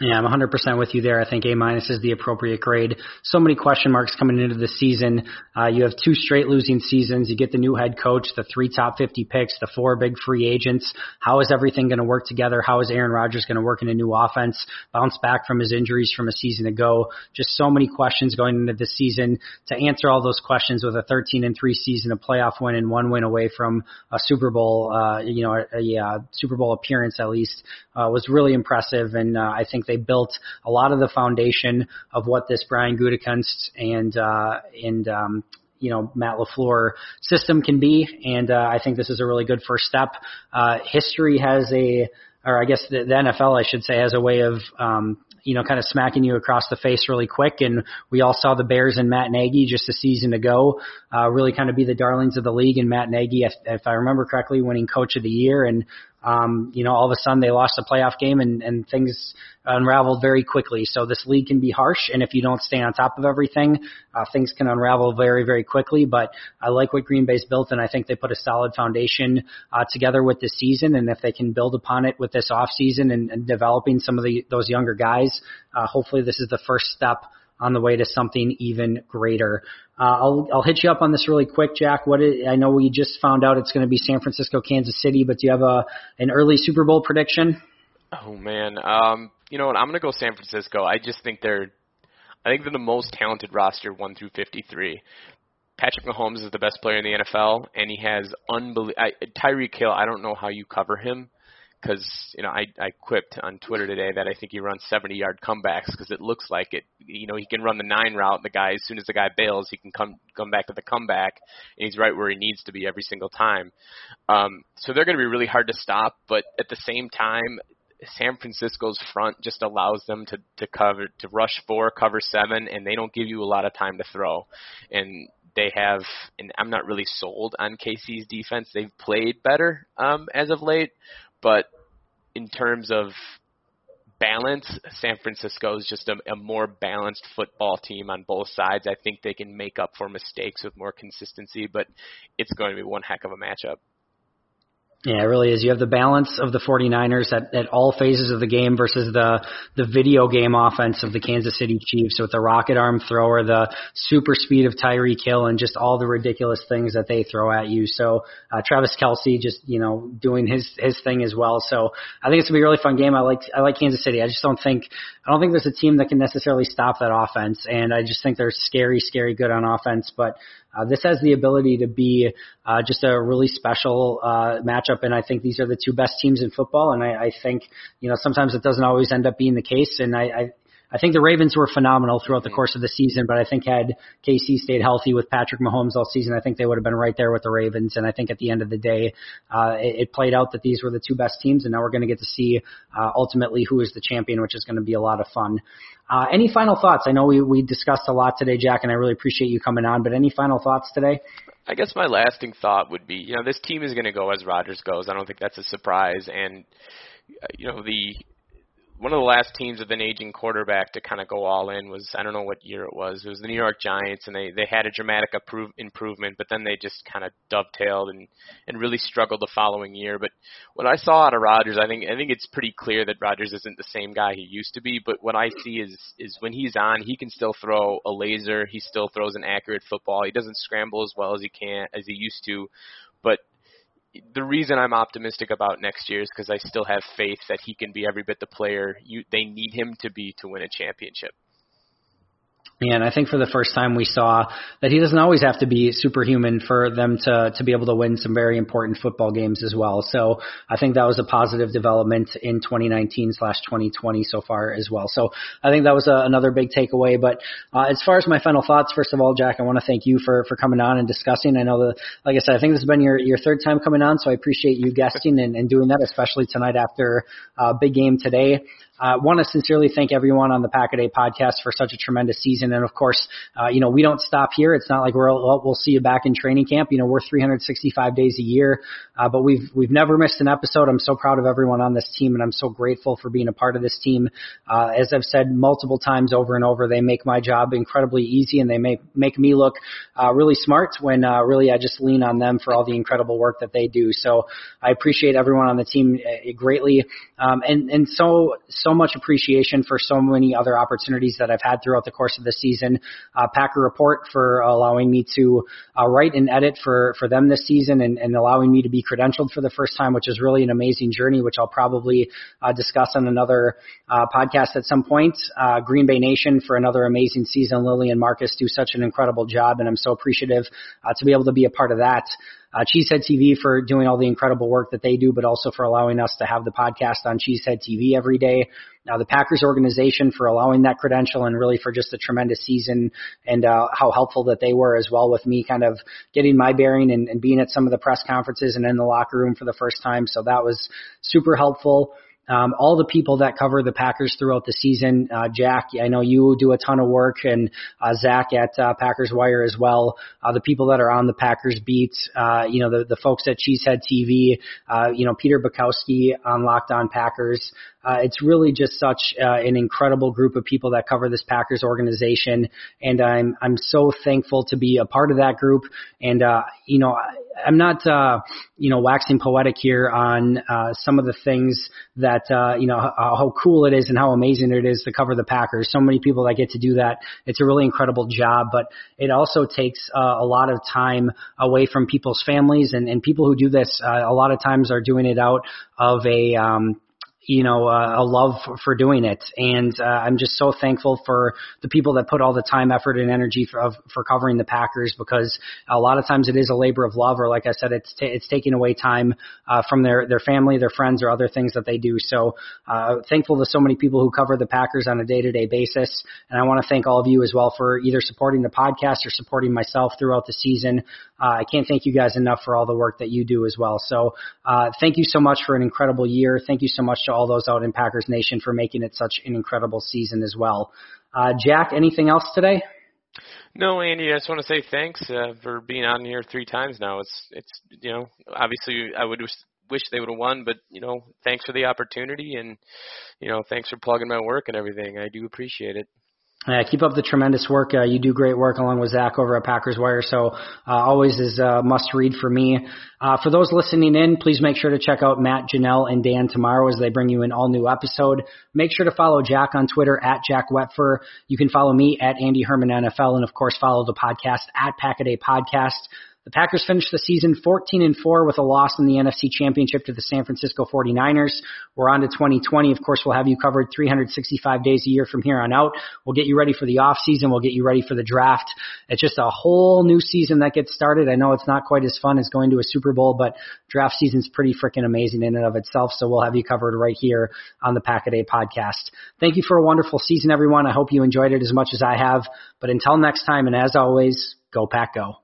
[0.00, 1.20] Yeah, I'm 100% with you there.
[1.20, 2.96] I think A minus is the appropriate grade.
[3.22, 5.28] So many question marks coming into the season.
[5.56, 7.30] Uh, you have two straight losing seasons.
[7.30, 10.48] You get the new head coach, the three top 50 picks, the four big free
[10.48, 10.92] agents.
[11.20, 12.60] How is everything going to work together?
[12.60, 14.66] How is Aaron Rodgers going to work in a new offense?
[14.92, 17.12] Bounce back from his injuries from a season ago.
[17.32, 19.38] Just so many questions going into the season.
[19.68, 22.90] To answer all those questions with a 13 and three season, a playoff win, and
[22.90, 26.72] one win away from a Super Bowl, uh, you know, a, a, a Super Bowl
[26.72, 27.62] appearance at least,
[27.94, 29.14] uh, was really impressive.
[29.14, 32.96] And uh, I think they built a lot of the foundation of what this Brian
[32.96, 35.44] Gutekunst and uh, and um,
[35.78, 39.44] you know Matt LaFleur system can be, and uh, I think this is a really
[39.44, 40.10] good first step.
[40.52, 42.08] Uh, history has a,
[42.44, 45.54] or I guess the, the NFL, I should say, has a way of um, you
[45.54, 47.60] know, kind of smacking you across the face really quick.
[47.60, 50.80] And we all saw the Bears and Matt Nagy just a season ago,
[51.14, 52.78] uh, really kind of be the darlings of the league.
[52.78, 55.64] And Matt Nagy, if, if I remember correctly, winning Coach of the Year.
[55.64, 55.84] And
[56.24, 59.34] um, you know, all of a sudden they lost a playoff game and, and things
[59.66, 60.84] unraveled very quickly.
[60.86, 63.78] So this league can be harsh, and if you don't stay on top of everything,
[64.14, 66.06] uh, things can unravel very, very quickly.
[66.06, 69.44] But I like what Green Bay's built, and I think they put a solid foundation
[69.70, 70.94] uh, together with this season.
[70.94, 74.18] And if they can build upon it with this off season and, and developing some
[74.18, 75.42] of the those younger guys,
[75.74, 77.22] uh, hopefully this is the first step
[77.60, 79.62] on the way to something even greater.
[79.98, 82.06] Uh, I'll I'll hit you up on this really quick, Jack.
[82.06, 85.00] What is, I know we just found out it's going to be San Francisco, Kansas
[85.00, 85.84] City, but do you have a
[86.18, 87.62] an early Super Bowl prediction?
[88.12, 89.76] Oh man, um, you know what?
[89.76, 90.84] I'm going to go San Francisco.
[90.84, 91.70] I just think they're
[92.44, 95.00] I think they're the most talented roster, one through 53.
[95.78, 98.94] Patrick Mahomes is the best player in the NFL, and he has unbelievable.
[99.36, 101.30] Tyreek Hill, I don't know how you cover him
[101.84, 105.14] because you know I I quipped on Twitter today that I think he runs 70
[105.14, 106.84] yard comebacks because it looks like it.
[106.98, 108.42] You know he can run the nine route.
[108.42, 110.82] The guy as soon as the guy bails, he can come come back to the
[110.82, 111.40] comeback,
[111.78, 113.72] and he's right where he needs to be every single time.
[114.28, 117.60] Um, so they're going to be really hard to stop, but at the same time,
[118.16, 122.86] San Francisco's front just allows them to to cover to rush four, cover seven, and
[122.86, 124.46] they don't give you a lot of time to throw.
[124.90, 126.02] And they have,
[126.38, 128.68] and I'm not really sold on KC's defense.
[128.72, 130.92] They've played better um, as of late,
[131.44, 131.66] but
[132.34, 133.12] in terms of
[134.18, 138.86] balance, San Francisco is just a, a more balanced football team on both sides.
[138.86, 141.86] I think they can make up for mistakes with more consistency, but
[142.38, 143.76] it's going to be one heck of a matchup.
[145.06, 145.62] Yeah, it really is.
[145.62, 149.12] You have the balance of the 49ers at, at all phases of the game versus
[149.12, 149.46] the
[149.76, 153.70] the video game offense of the Kansas City Chiefs with the rocket arm thrower, the
[153.94, 157.68] super speed of Tyreek Hill, and just all the ridiculous things that they throw at
[157.68, 157.86] you.
[157.86, 161.60] So uh, Travis Kelce just you know doing his his thing as well.
[161.60, 161.90] So
[162.22, 163.14] I think it's gonna be a really fun game.
[163.14, 164.22] I like I like Kansas City.
[164.22, 164.84] I just don't think
[165.26, 168.22] I don't think there's a team that can necessarily stop that offense, and I just
[168.22, 170.10] think they're scary, scary good on offense.
[170.16, 170.38] But
[170.76, 172.32] uh, this has the ability to be
[172.64, 176.14] uh, just a really special uh, matchup, and I think these are the two best
[176.20, 176.92] teams in football.
[176.92, 177.62] And I, I think
[178.00, 180.50] you know sometimes it doesn't always end up being the case, and I, I
[180.94, 183.66] I think the Ravens were phenomenal throughout the course of the season, but I think
[183.66, 186.94] had KC stayed healthy with Patrick Mahomes all season, I think they would have been
[186.94, 187.96] right there with the Ravens.
[187.96, 189.12] And I think at the end of the day,
[189.50, 191.90] uh, it, it played out that these were the two best teams, and now we're
[191.90, 192.62] going to get to see
[192.96, 195.60] uh, ultimately who is the champion, which is going to be a lot of fun.
[196.08, 197.04] Uh, any final thoughts?
[197.08, 199.84] I know we, we discussed a lot today, Jack, and I really appreciate you coming
[199.84, 201.20] on, but any final thoughts today?
[201.66, 204.30] I guess my lasting thought would be, you know, this team is going to go
[204.30, 205.08] as Rodgers goes.
[205.08, 206.28] I don't think that's a surprise.
[206.32, 206.64] And,
[207.42, 208.14] uh, you know, the
[208.98, 211.88] one of the last teams with an aging quarterback to kind of go all in
[211.88, 213.24] was I don't know what year it was.
[213.24, 216.46] It was the New York Giants, and they they had a dramatic approve, improvement, but
[216.48, 218.28] then they just kind of dovetailed and
[218.68, 220.18] and really struggled the following year.
[220.20, 220.30] But
[220.74, 223.52] what I saw out of Rodgers, I think I think it's pretty clear that Rodgers
[223.52, 225.00] isn't the same guy he used to be.
[225.04, 228.64] But what I see is is when he's on, he can still throw a laser.
[228.66, 230.22] He still throws an accurate football.
[230.24, 232.68] He doesn't scramble as well as he can as he used to,
[233.24, 233.40] but
[234.34, 237.74] the reason I'm optimistic about next year is because I still have faith that he
[237.74, 240.68] can be every bit the player you they need him to be to win a
[240.70, 241.32] championship.
[242.80, 244.46] And I think for the first time we saw
[244.82, 247.94] that he doesn't always have to be superhuman for them to to be able to
[247.94, 250.02] win some very important football games as well.
[250.02, 254.88] So I think that was a positive development in 2019 slash 2020 so far as
[254.90, 255.06] well.
[255.06, 255.30] So
[255.62, 257.20] I think that was a, another big takeaway.
[257.20, 257.38] But
[257.72, 260.04] uh, as far as my final thoughts, first of all, Jack, I want to thank
[260.04, 261.56] you for for coming on and discussing.
[261.56, 263.78] I know that, like I said, I think this has been your your third time
[263.78, 267.24] coming on, so I appreciate you guesting and, and doing that, especially tonight after
[267.56, 268.64] a uh, big game today.
[268.96, 271.92] I uh, want to sincerely thank everyone on the Pack a Day podcast for such
[271.92, 272.72] a tremendous season.
[272.72, 273.26] And of course,
[273.60, 274.72] uh, you know, we don't stop here.
[274.72, 276.92] It's not like we're, well, see you back in training camp.
[276.92, 278.82] You know, we're 365 days a year,
[279.18, 280.88] uh, but we've, we've never missed an episode.
[280.88, 283.52] I'm so proud of everyone on this team and I'm so grateful for being a
[283.52, 284.28] part of this team.
[284.68, 288.60] Uh, as I've said multiple times over and over, they make my job incredibly easy
[288.60, 289.74] and they make, make me look,
[290.16, 293.40] uh, really smart when, uh, really I just lean on them for all the incredible
[293.40, 294.12] work that they do.
[294.12, 294.46] So
[294.80, 297.06] I appreciate everyone on the team uh, greatly.
[297.40, 298.54] Um, and, and so
[298.92, 302.52] much appreciation for so many other opportunities that I've had throughout the course of the
[302.52, 303.00] season.
[303.34, 305.64] Uh, Packer Report for allowing me to
[305.98, 309.02] uh, write and edit for, for them this season and, and allowing me to be
[309.02, 312.30] credentialed for the first time, which is really an amazing journey, which I'll probably
[312.60, 313.76] uh, discuss on another
[314.08, 315.36] uh, podcast at some point.
[315.56, 317.84] Uh, Green Bay Nation for another amazing season.
[317.84, 320.64] Lily and Marcus do such an incredible job, and I'm so appreciative
[321.04, 322.24] uh, to be able to be a part of that
[322.74, 325.84] uh, Cheesehead TV for doing all the incredible work that they do, but also for
[325.84, 328.68] allowing us to have the podcast on Cheesehead TV every day.
[329.06, 333.12] Now, the Packers organization for allowing that credential and really for just a tremendous season
[333.46, 335.98] and uh, how helpful that they were as well with me kind of
[336.32, 339.04] getting my bearing and, and being at some of the press conferences and in the
[339.04, 340.26] locker room for the first time.
[340.26, 340.88] So that was
[341.20, 342.14] super helpful.
[342.48, 345.28] Um, all the people that cover the Packers throughout the season.
[345.34, 347.70] Uh, Jack, I know you do a ton of work, and
[348.00, 350.18] uh, Zach at uh, Packers Wire as well.
[350.42, 353.48] Uh, the people that are on the Packers beat, uh, you know, the, the folks
[353.48, 357.72] at Cheesehead TV, uh, you know, Peter Bukowski on Locked On Packers.
[358.04, 361.82] Uh, it's really just such uh, an incredible group of people that cover this Packers
[361.82, 362.68] organization,
[363.00, 365.84] and I'm I'm so thankful to be a part of that group.
[366.20, 367.16] And uh, you know,
[367.66, 368.40] I'm not, uh,
[368.76, 372.98] you know, waxing poetic here on uh, some of the things that, uh, you know,
[372.98, 375.90] how, how cool it is and how amazing it is to cover the Packers.
[375.90, 377.18] So many people that get to do that.
[377.46, 378.86] It's a really incredible job, but
[379.18, 383.46] it also takes uh, a lot of time away from people's families and, and people
[383.46, 384.00] who do this.
[384.04, 385.62] Uh, a lot of times are doing it out
[385.98, 387.00] of a, um,
[387.46, 389.44] you know, uh, a love for, for doing it.
[389.56, 393.18] And uh, I'm just so thankful for the people that put all the time, effort,
[393.18, 395.58] and energy for, of, for covering the Packers because
[395.88, 398.12] a lot of times it is a labor of love, or like I said, it's
[398.14, 399.34] t- it's taking away time
[399.68, 402.16] uh, from their their family, their friends, or other things that they do.
[402.18, 402.56] So
[402.86, 405.66] uh, thankful to so many people who cover the Packers on a day to day
[405.66, 406.24] basis.
[406.50, 409.26] And I want to thank all of you as well for either supporting the podcast
[409.26, 411.02] or supporting myself throughout the season.
[411.40, 413.76] Uh, I can't thank you guys enough for all the work that you do as
[413.78, 413.98] well.
[413.98, 414.34] So
[414.64, 416.60] uh, thank you so much for an incredible year.
[416.64, 419.40] Thank you so much to all those out in Packers Nation for making it such
[419.44, 420.92] an incredible season as well.
[421.34, 422.82] Uh, Jack, anything else today?
[423.74, 426.98] No, Andy, I just want to say thanks uh, for being on here three times
[427.00, 427.18] now.
[427.18, 429.42] It's it's you know obviously I would
[429.90, 432.78] wish they would have won, but you know thanks for the opportunity and
[433.40, 435.18] you know thanks for plugging my work and everything.
[435.18, 436.08] I do appreciate it.
[436.66, 437.92] Uh, keep up the tremendous work.
[437.92, 440.22] Uh, you do great work along with Zach over at Packers Wire.
[440.22, 442.86] So uh, always is a must read for me.
[443.20, 446.48] Uh, for those listening in, please make sure to check out Matt, Janelle, and Dan
[446.48, 448.42] tomorrow as they bring you an all new episode.
[448.72, 451.18] Make sure to follow Jack on Twitter at Jack Wetfer.
[451.48, 454.94] You can follow me at Andy Herman NFL, and of course follow the podcast at
[455.02, 456.08] Packaday Podcast.
[456.44, 460.04] The Packers finished the season 14 and 4 with a loss in the NFC Championship
[460.04, 461.62] to the San Francisco 49ers.
[461.96, 462.92] We're on to 2020.
[462.92, 465.92] Of course, we'll have you covered 365 days a year from here on out.
[466.26, 467.50] We'll get you ready for the off season.
[467.50, 468.70] We'll get you ready for the draft.
[469.08, 471.30] It's just a whole new season that gets started.
[471.30, 473.56] I know it's not quite as fun as going to a Super Bowl, but
[473.88, 476.12] draft season's pretty freaking amazing in and of itself.
[476.12, 477.52] So we'll have you covered right here
[477.82, 479.10] on the Pack podcast.
[479.40, 480.86] Thank you for a wonderful season, everyone.
[480.86, 482.42] I hope you enjoyed it as much as I have.
[482.80, 485.43] But until next time, and as always, go Pack Go.